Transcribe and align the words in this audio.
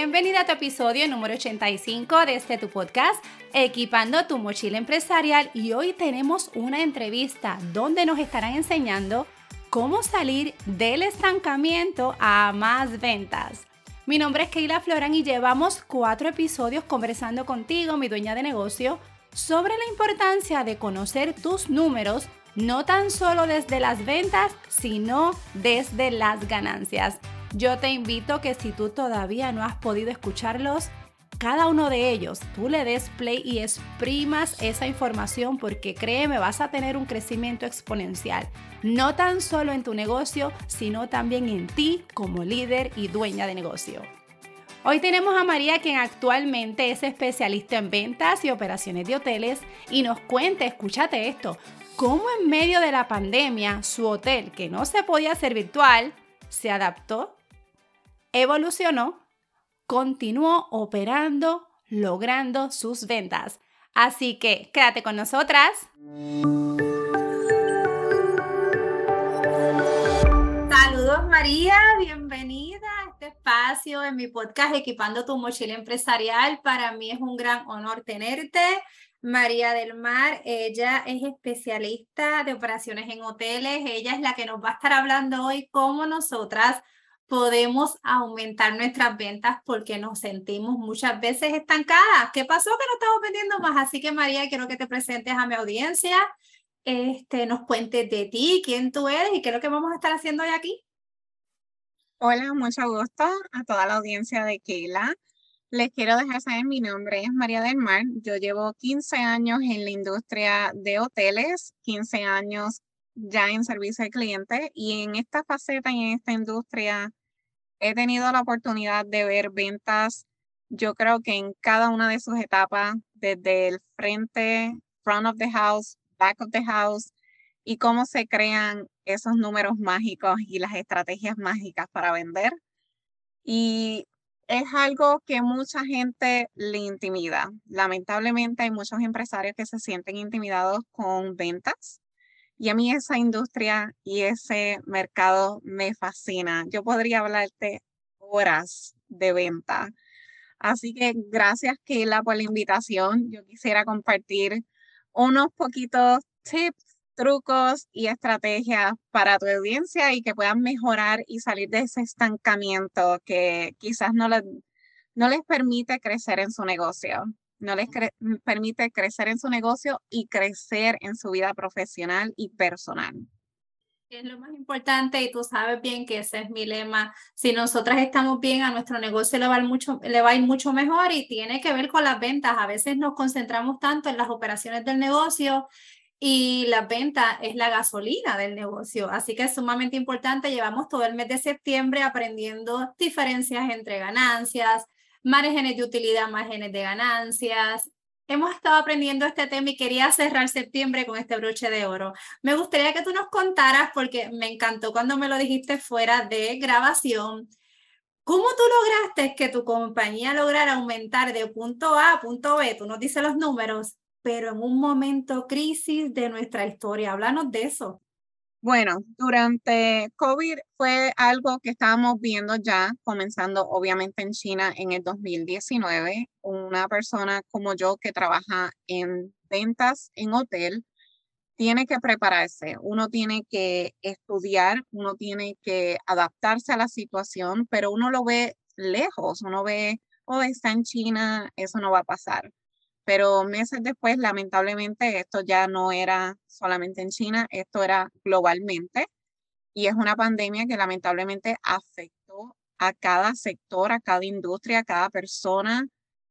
Bienvenida 0.00 0.42
a 0.42 0.46
tu 0.46 0.52
episodio 0.52 1.08
número 1.08 1.34
85 1.34 2.24
de 2.24 2.36
este 2.36 2.56
tu 2.56 2.68
podcast, 2.68 3.20
Equipando 3.52 4.26
tu 4.26 4.38
mochila 4.38 4.78
empresarial. 4.78 5.50
Y 5.54 5.72
hoy 5.72 5.92
tenemos 5.92 6.52
una 6.54 6.84
entrevista 6.84 7.58
donde 7.72 8.06
nos 8.06 8.20
estarán 8.20 8.54
enseñando 8.54 9.26
cómo 9.70 10.04
salir 10.04 10.54
del 10.66 11.02
estancamiento 11.02 12.14
a 12.20 12.52
más 12.54 13.00
ventas. 13.00 13.66
Mi 14.06 14.18
nombre 14.18 14.44
es 14.44 14.50
Keila 14.50 14.78
Floran 14.78 15.14
y 15.14 15.24
llevamos 15.24 15.82
cuatro 15.84 16.28
episodios 16.28 16.84
conversando 16.84 17.44
contigo, 17.44 17.96
mi 17.96 18.06
dueña 18.06 18.36
de 18.36 18.44
negocio, 18.44 19.00
sobre 19.34 19.76
la 19.76 19.90
importancia 19.90 20.62
de 20.62 20.78
conocer 20.78 21.34
tus 21.34 21.70
números, 21.70 22.28
no 22.54 22.84
tan 22.84 23.10
solo 23.10 23.48
desde 23.48 23.80
las 23.80 24.04
ventas, 24.04 24.52
sino 24.68 25.32
desde 25.54 26.12
las 26.12 26.46
ganancias. 26.46 27.18
Yo 27.54 27.78
te 27.78 27.88
invito 27.88 28.40
que 28.40 28.54
si 28.54 28.72
tú 28.72 28.90
todavía 28.90 29.52
no 29.52 29.64
has 29.64 29.76
podido 29.76 30.10
escucharlos, 30.10 30.90
cada 31.38 31.68
uno 31.68 31.88
de 31.88 32.10
ellos, 32.10 32.40
tú 32.54 32.68
le 32.68 32.84
des 32.84 33.10
play 33.10 33.40
y 33.44 33.60
exprimas 33.60 34.60
esa 34.60 34.86
información 34.86 35.56
porque 35.56 35.94
créeme, 35.94 36.38
vas 36.38 36.60
a 36.60 36.70
tener 36.70 36.96
un 36.96 37.06
crecimiento 37.06 37.64
exponencial, 37.64 38.48
no 38.82 39.14
tan 39.14 39.40
solo 39.40 39.72
en 39.72 39.82
tu 39.84 39.94
negocio, 39.94 40.52
sino 40.66 41.08
también 41.08 41.48
en 41.48 41.68
ti 41.68 42.04
como 42.12 42.44
líder 42.44 42.90
y 42.96 43.08
dueña 43.08 43.46
de 43.46 43.54
negocio. 43.54 44.02
Hoy 44.84 45.00
tenemos 45.00 45.34
a 45.40 45.44
María, 45.44 45.80
quien 45.80 45.96
actualmente 45.96 46.90
es 46.90 47.02
especialista 47.02 47.78
en 47.78 47.90
ventas 47.90 48.44
y 48.44 48.50
operaciones 48.50 49.06
de 49.06 49.16
hoteles, 49.16 49.60
y 49.90 50.02
nos 50.02 50.20
cuenta, 50.20 50.64
escúchate 50.64 51.28
esto, 51.28 51.56
cómo 51.96 52.24
en 52.40 52.50
medio 52.50 52.80
de 52.80 52.92
la 52.92 53.08
pandemia 53.08 53.82
su 53.82 54.06
hotel, 54.06 54.50
que 54.50 54.68
no 54.68 54.84
se 54.84 55.02
podía 55.02 55.32
hacer 55.32 55.54
virtual, 55.54 56.12
se 56.48 56.70
adaptó 56.70 57.37
evolucionó, 58.32 59.20
continuó 59.86 60.66
operando, 60.70 61.66
logrando 61.88 62.70
sus 62.70 63.06
ventas. 63.06 63.60
Así 63.94 64.38
que 64.38 64.70
quédate 64.72 65.02
con 65.02 65.16
nosotras. 65.16 65.70
Saludos 70.70 71.26
María, 71.28 71.78
bienvenida 71.98 72.86
a 73.00 73.10
este 73.10 73.28
espacio 73.28 74.04
en 74.04 74.16
mi 74.16 74.28
podcast 74.28 74.74
Equipando 74.74 75.24
tu 75.24 75.36
mochila 75.38 75.74
empresarial. 75.74 76.60
Para 76.62 76.92
mí 76.92 77.10
es 77.10 77.20
un 77.20 77.36
gran 77.36 77.66
honor 77.68 78.02
tenerte. 78.04 78.60
María 79.20 79.72
del 79.72 79.94
Mar, 79.96 80.42
ella 80.44 81.02
es 81.04 81.24
especialista 81.24 82.44
de 82.44 82.52
operaciones 82.52 83.12
en 83.12 83.22
hoteles. 83.22 83.82
Ella 83.84 84.12
es 84.12 84.20
la 84.20 84.34
que 84.34 84.46
nos 84.46 84.62
va 84.62 84.70
a 84.70 84.72
estar 84.74 84.92
hablando 84.92 85.44
hoy 85.44 85.68
cómo 85.72 86.06
nosotras 86.06 86.82
podemos 87.28 87.98
aumentar 88.02 88.76
nuestras 88.76 89.16
ventas 89.16 89.58
porque 89.64 89.98
nos 89.98 90.20
sentimos 90.20 90.78
muchas 90.78 91.20
veces 91.20 91.52
estancadas. 91.54 92.30
¿Qué 92.32 92.44
pasó 92.44 92.70
que 92.70 92.86
no 92.86 92.94
estamos 92.94 93.20
vendiendo 93.22 93.58
más? 93.60 93.86
Así 93.86 94.00
que 94.00 94.12
María, 94.12 94.48
quiero 94.48 94.66
que 94.66 94.76
te 94.76 94.86
presentes 94.86 95.34
a 95.34 95.46
mi 95.46 95.54
audiencia, 95.54 96.16
este, 96.84 97.46
nos 97.46 97.60
cuentes 97.66 98.10
de 98.10 98.24
ti, 98.24 98.62
quién 98.64 98.90
tú 98.90 99.08
eres 99.08 99.30
y 99.34 99.42
qué 99.42 99.50
es 99.50 99.54
lo 99.54 99.60
que 99.60 99.68
vamos 99.68 99.92
a 99.92 99.96
estar 99.96 100.12
haciendo 100.12 100.42
hoy 100.42 100.48
aquí. 100.48 100.82
Hola, 102.18 102.52
mucho 102.54 102.82
gusto 102.88 103.24
a 103.52 103.64
toda 103.64 103.86
la 103.86 103.96
audiencia 103.96 104.44
de 104.44 104.58
Keila. 104.58 105.14
Les 105.70 105.90
quiero 105.90 106.16
dejar 106.16 106.40
saber, 106.40 106.64
mi 106.64 106.80
nombre 106.80 107.22
es 107.22 107.30
María 107.30 107.60
del 107.60 107.76
Mar. 107.76 108.02
Yo 108.22 108.36
llevo 108.36 108.72
15 108.72 109.18
años 109.18 109.60
en 109.62 109.84
la 109.84 109.90
industria 109.90 110.72
de 110.74 110.98
hoteles, 110.98 111.74
15 111.82 112.24
años 112.24 112.80
ya 113.20 113.50
en 113.50 113.64
servicio 113.64 114.04
al 114.04 114.10
cliente 114.10 114.70
y 114.74 115.02
en 115.02 115.16
esta 115.16 115.42
faceta 115.44 115.90
y 115.90 116.02
en 116.02 116.12
esta 116.14 116.32
industria 116.32 117.10
he 117.80 117.94
tenido 117.94 118.30
la 118.32 118.40
oportunidad 118.40 119.06
de 119.06 119.24
ver 119.24 119.50
ventas, 119.50 120.26
yo 120.68 120.94
creo 120.94 121.20
que 121.20 121.34
en 121.36 121.54
cada 121.60 121.90
una 121.90 122.08
de 122.08 122.20
sus 122.20 122.38
etapas, 122.38 122.94
desde 123.14 123.68
el 123.68 123.80
frente, 123.96 124.74
front 125.02 125.26
of 125.26 125.36
the 125.38 125.50
house, 125.50 125.96
back 126.18 126.40
of 126.40 126.50
the 126.50 126.64
house, 126.64 127.12
y 127.64 127.78
cómo 127.78 128.06
se 128.06 128.26
crean 128.26 128.86
esos 129.04 129.36
números 129.36 129.78
mágicos 129.78 130.36
y 130.46 130.58
las 130.58 130.74
estrategias 130.74 131.36
mágicas 131.38 131.86
para 131.92 132.12
vender. 132.12 132.52
Y 133.44 134.06
es 134.48 134.64
algo 134.74 135.20
que 135.26 135.42
mucha 135.42 135.84
gente 135.84 136.48
le 136.54 136.78
intimida. 136.78 137.50
Lamentablemente 137.66 138.64
hay 138.64 138.70
muchos 138.70 139.00
empresarios 139.00 139.54
que 139.56 139.66
se 139.66 139.78
sienten 139.78 140.16
intimidados 140.16 140.80
con 140.92 141.36
ventas 141.36 142.00
y 142.58 142.68
a 142.70 142.74
mí 142.74 142.92
esa 142.92 143.16
industria 143.16 143.94
y 144.04 144.22
ese 144.22 144.78
mercado 144.84 145.60
me 145.62 145.94
fascina. 145.94 146.64
Yo 146.68 146.82
podría 146.82 147.20
hablarte 147.20 147.82
horas 148.18 148.94
de 149.08 149.32
venta. 149.32 149.88
Así 150.58 150.92
que 150.92 151.14
gracias, 151.16 151.76
Keila, 151.84 152.22
por 152.22 152.36
la 152.36 152.42
invitación. 152.42 153.30
Yo 153.30 153.44
quisiera 153.44 153.84
compartir 153.84 154.64
unos 155.12 155.48
poquitos 155.56 156.24
tips, 156.42 156.96
trucos 157.14 157.88
y 157.92 158.08
estrategias 158.08 158.92
para 159.10 159.38
tu 159.38 159.46
audiencia 159.46 160.12
y 160.12 160.22
que 160.22 160.34
puedan 160.34 160.60
mejorar 160.60 161.20
y 161.26 161.40
salir 161.40 161.68
de 161.68 161.80
ese 161.80 162.00
estancamiento 162.00 163.18
que 163.24 163.74
quizás 163.78 164.14
no 164.14 164.28
les, 164.28 164.42
no 165.14 165.28
les 165.28 165.42
permite 165.42 166.00
crecer 166.00 166.40
en 166.40 166.50
su 166.50 166.64
negocio 166.64 167.24
no 167.58 167.76
les 167.76 167.88
mm, 168.20 168.36
permite 168.44 168.90
crecer 168.90 169.28
en 169.28 169.38
su 169.38 169.48
negocio 169.48 170.00
y 170.10 170.26
crecer 170.26 170.96
en 171.00 171.16
su 171.16 171.30
vida 171.30 171.54
profesional 171.54 172.32
y 172.36 172.50
personal. 172.50 173.14
Es 174.10 174.24
lo 174.24 174.38
más 174.38 174.54
importante 174.54 175.20
y 175.20 175.30
tú 175.30 175.44
sabes 175.44 175.82
bien 175.82 176.06
que 176.06 176.18
ese 176.18 176.40
es 176.40 176.48
mi 176.48 176.64
lema. 176.64 177.14
Si 177.34 177.52
nosotras 177.52 177.98
estamos 177.98 178.40
bien, 178.40 178.62
a 178.62 178.70
nuestro 178.70 178.98
negocio 178.98 179.38
le 179.38 179.46
va, 179.46 179.60
mucho, 179.60 180.00
le 180.02 180.22
va 180.22 180.30
a 180.30 180.34
ir 180.34 180.42
mucho 180.42 180.72
mejor 180.72 181.12
y 181.12 181.28
tiene 181.28 181.60
que 181.60 181.74
ver 181.74 181.88
con 181.88 182.04
las 182.04 182.18
ventas. 182.18 182.56
A 182.56 182.66
veces 182.66 182.96
nos 182.96 183.14
concentramos 183.14 183.78
tanto 183.80 184.08
en 184.08 184.16
las 184.16 184.30
operaciones 184.30 184.82
del 184.86 184.98
negocio 184.98 185.68
y 186.18 186.64
la 186.68 186.86
venta 186.86 187.38
es 187.42 187.54
la 187.54 187.68
gasolina 187.68 188.38
del 188.38 188.54
negocio. 188.54 189.10
Así 189.10 189.34
que 189.34 189.42
es 189.42 189.54
sumamente 189.54 189.96
importante. 189.96 190.50
Llevamos 190.50 190.88
todo 190.88 191.04
el 191.04 191.14
mes 191.14 191.28
de 191.28 191.36
septiembre 191.36 192.02
aprendiendo 192.02 192.94
diferencias 192.98 193.70
entre 193.70 193.98
ganancias, 193.98 194.86
márgenes 195.22 195.76
de 195.76 195.84
utilidad, 195.84 196.28
márgenes 196.28 196.72
de 196.72 196.82
ganancias. 196.82 197.90
Hemos 198.26 198.54
estado 198.54 198.76
aprendiendo 198.76 199.24
este 199.26 199.46
tema 199.46 199.70
y 199.70 199.76
quería 199.76 200.12
cerrar 200.12 200.48
septiembre 200.48 201.06
con 201.06 201.16
este 201.16 201.36
broche 201.36 201.70
de 201.70 201.86
oro. 201.86 202.12
Me 202.42 202.54
gustaría 202.54 202.92
que 202.92 203.02
tú 203.02 203.12
nos 203.12 203.28
contaras, 203.28 203.90
porque 203.94 204.30
me 204.32 204.52
encantó 204.52 204.92
cuando 204.92 205.16
me 205.16 205.28
lo 205.28 205.38
dijiste 205.38 205.78
fuera 205.78 206.26
de 206.26 206.58
grabación, 206.58 207.48
¿Cómo 208.28 208.44
tú 208.44 208.62
lograste 208.68 209.34
que 209.34 209.48
tu 209.48 209.64
compañía 209.64 210.34
lograra 210.34 210.74
aumentar 210.74 211.32
de 211.32 211.46
punto 211.46 211.94
A 211.94 212.12
a 212.12 212.20
punto 212.20 212.58
B? 212.58 212.74
Tú 212.74 212.84
nos 212.84 212.98
dices 212.98 213.22
los 213.22 213.36
números, 213.36 213.96
pero 214.20 214.50
en 214.50 214.62
un 214.62 214.78
momento 214.78 215.46
crisis 215.46 216.12
de 216.12 216.28
nuestra 216.28 216.66
historia. 216.66 217.12
Háblanos 217.12 217.50
de 217.50 217.62
eso. 217.62 218.02
Bueno, 218.62 218.98
durante 219.16 220.08
COVID 220.16 220.58
fue 220.76 221.12
algo 221.16 221.60
que 221.62 221.70
estábamos 221.70 222.16
viendo 222.20 222.56
ya, 222.56 222.90
comenzando 223.04 223.62
obviamente 223.68 224.22
en 224.22 224.32
China 224.32 224.72
en 224.76 224.90
el 224.90 225.02
2019. 225.04 226.28
Una 226.42 226.88
persona 226.88 227.42
como 227.52 227.74
yo 227.76 227.96
que 228.00 228.12
trabaja 228.12 228.70
en 228.88 229.32
ventas 229.48 230.10
en 230.16 230.34
hotel 230.34 230.84
tiene 231.56 231.86
que 231.86 232.00
prepararse, 232.00 232.76
uno 232.82 233.08
tiene 233.08 233.42
que 233.50 233.92
estudiar, 234.02 234.82
uno 234.92 235.14
tiene 235.16 235.56
que 235.62 235.98
adaptarse 236.06 236.72
a 236.72 236.78
la 236.78 236.88
situación, 236.88 237.66
pero 237.70 237.92
uno 237.92 238.10
lo 238.10 238.24
ve 238.24 238.56
lejos, 238.76 239.42
uno 239.42 239.64
ve, 239.64 240.00
oh, 240.26 240.42
está 240.42 240.72
en 240.72 240.84
China, 240.84 241.50
eso 241.56 241.78
no 241.80 241.90
va 241.92 242.00
a 242.00 242.04
pasar. 242.04 242.50
Pero 243.08 243.44
meses 243.44 243.80
después, 243.82 244.18
lamentablemente, 244.18 245.18
esto 245.18 245.40
ya 245.40 245.66
no 245.66 245.92
era 245.92 246.36
solamente 246.46 247.00
en 247.00 247.08
China, 247.08 247.46
esto 247.48 247.82
era 247.82 248.10
globalmente. 248.22 249.06
Y 249.74 249.86
es 249.86 249.94
una 249.94 250.14
pandemia 250.14 250.66
que 250.66 250.76
lamentablemente 250.76 251.56
afectó 251.62 252.54
a 252.78 252.92
cada 252.92 253.34
sector, 253.34 253.92
a 253.92 254.00
cada 254.00 254.26
industria, 254.26 254.80
a 254.80 254.84
cada 254.84 255.08
persona. 255.10 255.86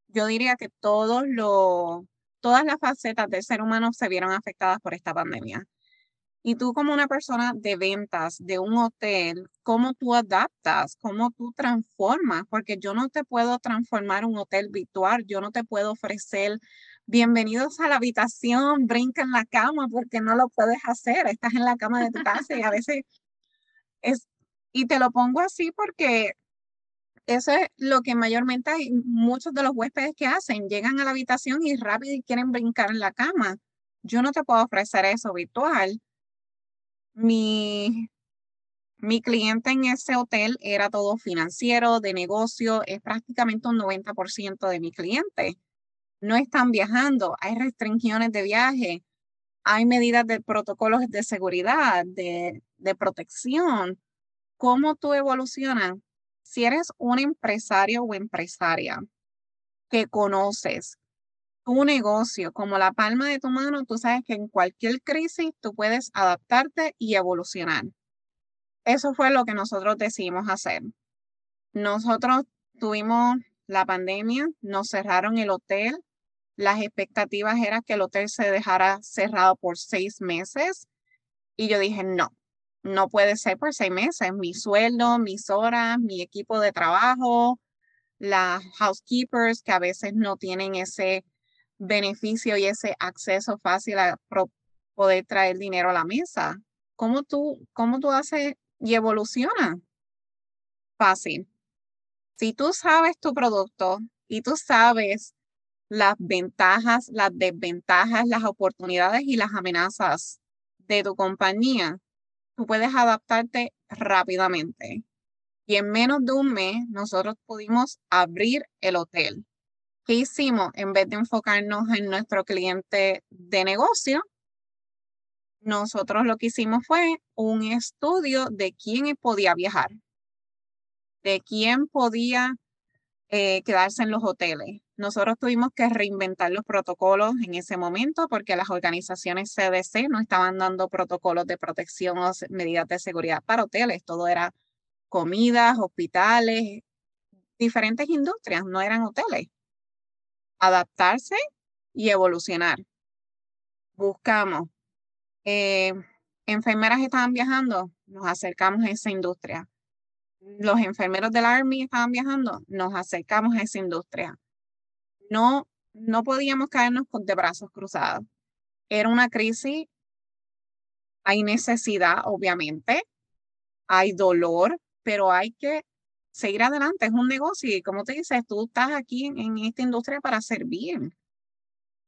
Yo 0.09 0.27
diría 0.27 0.55
que 0.55 0.69
todos 0.79 1.23
los, 1.27 2.03
todas 2.41 2.63
las 2.63 2.77
facetas 2.79 3.27
del 3.29 3.43
ser 3.43 3.63
humano 3.63 3.91
se 3.93 4.07
vieron 4.09 4.31
afectadas 4.31 4.79
por 4.79 4.93
esta 4.93 5.15
pandemia. 5.15 5.65
Y 6.47 6.55
tú 6.55 6.71
como 6.71 6.93
una 6.93 7.07
persona 7.07 7.51
de 7.53 7.75
ventas 7.75 8.37
de 8.39 8.57
un 8.57 8.77
hotel, 8.77 9.49
¿cómo 9.63 9.93
tú 9.93 10.15
adaptas? 10.15 10.95
¿Cómo 11.01 11.31
tú 11.31 11.51
transformas? 11.51 12.43
Porque 12.49 12.77
yo 12.79 12.93
no 12.93 13.09
te 13.09 13.25
puedo 13.25 13.59
transformar 13.59 14.23
un 14.23 14.37
hotel 14.37 14.69
virtual, 14.69 15.25
yo 15.27 15.41
no 15.41 15.51
te 15.51 15.65
puedo 15.65 15.91
ofrecer 15.91 16.57
bienvenidos 17.05 17.81
a 17.81 17.89
la 17.89 17.97
habitación, 17.97 18.87
brinca 18.87 19.23
en 19.23 19.31
la 19.31 19.43
cama 19.43 19.89
porque 19.91 20.21
no 20.21 20.37
lo 20.37 20.47
puedes 20.47 20.77
hacer, 20.85 21.27
estás 21.27 21.53
en 21.53 21.65
la 21.65 21.75
cama 21.75 22.01
de 22.01 22.11
tu 22.11 22.23
casa 22.23 22.55
y 22.55 22.61
a 22.61 22.69
veces 22.69 23.01
es, 24.01 24.25
y 24.71 24.85
te 24.85 24.99
lo 24.99 25.11
pongo 25.11 25.41
así 25.41 25.73
porque 25.73 26.31
eso 27.25 27.51
es 27.51 27.67
lo 27.75 28.01
que 28.03 28.15
mayormente 28.15 28.71
hay 28.71 28.89
muchos 29.03 29.53
de 29.53 29.63
los 29.63 29.73
huéspedes 29.75 30.13
que 30.15 30.27
hacen, 30.27 30.69
llegan 30.69 30.97
a 31.01 31.03
la 31.03 31.11
habitación 31.11 31.59
y 31.67 31.75
rápido 31.75 32.15
quieren 32.25 32.53
brincar 32.53 32.91
en 32.91 32.99
la 32.99 33.11
cama. 33.11 33.57
Yo 34.01 34.21
no 34.21 34.31
te 34.31 34.45
puedo 34.45 34.63
ofrecer 34.63 35.03
eso 35.03 35.33
virtual 35.33 36.01
mi, 37.17 38.09
Mi 38.99 39.21
cliente 39.21 39.71
en 39.71 39.85
ese 39.85 40.15
hotel 40.15 40.57
era 40.59 40.89
todo 40.89 41.17
financiero, 41.17 41.99
de 41.99 42.13
negocio, 42.13 42.81
es 42.87 42.99
prácticamente 43.01 43.67
un 43.67 43.77
90% 43.77 44.67
de 44.67 44.79
mi 44.79 44.91
cliente. 44.91 45.57
No 46.21 46.35
están 46.35 46.71
viajando, 46.71 47.35
hay 47.41 47.55
restricciones 47.55 48.31
de 48.31 48.41
viaje, 48.43 49.03
hay 49.63 49.85
medidas 49.85 50.25
de 50.25 50.41
protocolos 50.41 51.01
de 51.09 51.23
seguridad, 51.23 52.05
de, 52.05 52.63
de 52.77 52.95
protección. 52.95 54.01
¿Cómo 54.57 54.95
tú 54.95 55.13
evolucionas? 55.13 55.95
Si 56.43 56.65
eres 56.65 56.91
un 56.97 57.19
empresario 57.19 58.03
o 58.03 58.15
empresaria 58.15 58.99
que 59.89 60.07
conoces 60.07 60.97
tu 61.67 61.83
negocio 61.83 62.53
como 62.53 62.77
la 62.77 62.93
palma 62.93 63.27
de 63.27 63.39
tu 63.39 63.49
mano, 63.49 63.83
tú 63.83 63.97
sabes 63.97 64.21
que 64.25 64.35
en 64.35 64.47
cualquier 64.47 65.01
crisis 65.01 65.51
tú 65.59 65.75
puedes 65.75 66.11
adaptarte 66.13 66.95
y 66.97 67.15
evolucionar. 67.15 67.83
Eso 68.85 69.13
fue 69.13 69.31
lo 69.31 69.43
que 69.43 69.53
nosotros 69.53 69.97
decidimos 69.97 70.47
hacer. 70.47 70.81
Nosotros 71.73 72.43
tuvimos 72.79 73.35
la 73.65 73.85
pandemia, 73.85 74.47
nos 74.61 74.87
cerraron 74.87 75.37
el 75.39 75.49
hotel. 75.49 75.97
Las 76.55 76.79
expectativas 76.81 77.57
eran 77.59 77.81
que 77.81 77.95
el 77.95 78.01
hotel 78.01 78.29
se 78.29 78.49
dejara 78.49 78.99
cerrado 79.01 79.57
por 79.57 79.77
seis 79.77 80.21
meses. 80.21 80.87
Y 81.57 81.67
yo 81.67 81.79
dije, 81.79 82.05
no, 82.05 82.29
no 82.81 83.09
puede 83.09 83.35
ser 83.35 83.57
por 83.57 83.73
seis 83.73 83.91
meses. 83.91 84.31
Mi 84.31 84.53
sueldo, 84.53 85.19
mis 85.19 85.49
horas, 85.49 85.99
mi 85.99 86.21
equipo 86.21 86.61
de 86.61 86.71
trabajo, 86.71 87.59
las 88.19 88.63
housekeepers 88.77 89.63
que 89.63 89.73
a 89.73 89.79
veces 89.79 90.13
no 90.13 90.37
tienen 90.37 90.75
ese 90.75 91.25
beneficio 91.77 92.57
y 92.57 92.65
ese 92.65 92.95
acceso 92.99 93.57
fácil 93.59 93.99
a 93.99 94.17
poder 94.95 95.25
traer 95.25 95.57
dinero 95.57 95.89
a 95.89 95.93
la 95.93 96.05
mesa. 96.05 96.57
¿Cómo 96.95 97.23
tú, 97.23 97.67
cómo 97.73 97.99
tú 97.99 98.11
haces 98.11 98.55
y 98.79 98.95
evoluciona. 98.95 99.79
Fácil. 100.97 101.47
Si 102.37 102.53
tú 102.53 102.73
sabes 102.73 103.17
tu 103.19 103.33
producto 103.33 103.99
y 104.27 104.41
tú 104.41 104.55
sabes 104.55 105.33
las 105.89 106.15
ventajas, 106.17 107.09
las 107.11 107.31
desventajas, 107.33 108.25
las 108.27 108.43
oportunidades 108.43 109.21
y 109.23 109.37
las 109.37 109.53
amenazas 109.53 110.39
de 110.79 111.03
tu 111.03 111.15
compañía, 111.15 111.97
tú 112.55 112.65
puedes 112.65 112.93
adaptarte 112.93 113.73
rápidamente. 113.89 115.03
Y 115.65 115.75
en 115.75 115.91
menos 115.91 116.19
de 116.23 116.33
un 116.33 116.53
mes, 116.53 116.77
nosotros 116.89 117.35
pudimos 117.45 117.99
abrir 118.09 118.63
el 118.81 118.95
hotel. 118.95 119.45
¿Qué 120.07 120.13
hicimos? 120.13 120.69
En 120.75 120.93
vez 120.93 121.09
de 121.09 121.17
enfocarnos 121.17 121.89
en 121.97 122.05
nuestro 122.05 122.45
cliente 122.45 123.23
de 123.29 123.65
negocio, 123.65 124.21
nosotros 125.59 126.25
lo 126.25 126.37
que 126.37 126.47
hicimos 126.47 126.85
fue 126.87 127.17
un 127.35 127.63
estudio 127.63 128.45
de 128.49 128.73
quién 128.73 129.15
podía 129.17 129.53
viajar, 129.53 129.89
de 131.23 131.41
quién 131.41 131.87
podía 131.87 132.55
eh, 133.29 133.63
quedarse 133.63 134.03
en 134.03 134.11
los 134.11 134.23
hoteles. 134.23 134.81
Nosotros 134.95 135.35
tuvimos 135.39 135.69
que 135.75 135.89
reinventar 135.89 136.51
los 136.53 136.63
protocolos 136.63 137.33
en 137.45 137.55
ese 137.55 137.77
momento 137.77 138.27
porque 138.29 138.55
las 138.55 138.69
organizaciones 138.69 139.53
CDC 139.53 140.07
no 140.09 140.21
estaban 140.21 140.57
dando 140.57 140.87
protocolos 140.89 141.45
de 141.47 141.57
protección 141.57 142.17
o 142.17 142.31
medidas 142.49 142.87
de 142.87 142.99
seguridad 142.99 143.43
para 143.45 143.65
hoteles. 143.65 144.05
Todo 144.05 144.27
era 144.29 144.53
comidas, 145.09 145.77
hospitales, 145.79 146.81
diferentes 147.59 148.09
industrias, 148.09 148.63
no 148.65 148.81
eran 148.81 149.03
hoteles. 149.03 149.47
Adaptarse 150.59 151.35
y 151.93 152.09
evolucionar. 152.09 152.77
Buscamos 153.95 154.69
eh, 155.49 155.93
enfermeras 156.45 156.99
estaban 156.99 157.31
viajando, 157.31 157.89
nos 158.05 158.25
acercamos 158.25 158.83
a 158.83 158.89
esa 158.89 159.09
industria. 159.09 159.69
Los 160.59 160.79
enfermeros 160.81 161.31
del 161.31 161.45
Army 161.45 161.83
estaban 161.83 162.11
viajando, 162.11 162.61
nos 162.67 162.93
acercamos 162.93 163.55
a 163.55 163.61
esa 163.61 163.79
industria. 163.79 164.37
No, 165.29 165.65
no 165.93 166.23
podíamos 166.23 166.67
caernos 166.67 167.03
de 167.11 167.35
brazos 167.35 167.71
cruzados. 167.71 168.25
Era 168.89 169.07
una 169.07 169.29
crisis, 169.29 169.87
hay 171.23 171.43
necesidad, 171.43 172.23
obviamente, 172.25 173.03
hay 173.87 174.11
dolor, 174.11 174.77
pero 175.03 175.31
hay 175.31 175.51
que 175.51 175.85
seguir 176.37 176.61
adelante. 176.61 177.07
Es 177.07 177.11
un 177.11 177.27
negocio 177.27 177.75
y 177.75 177.81
como 177.81 178.03
te 178.03 178.13
dices, 178.13 178.45
tú 178.47 178.65
estás 178.65 178.91
aquí 178.91 179.25
en 179.25 179.57
esta 179.57 179.81
industria 179.81 180.21
para 180.21 180.39
servir. 180.39 181.17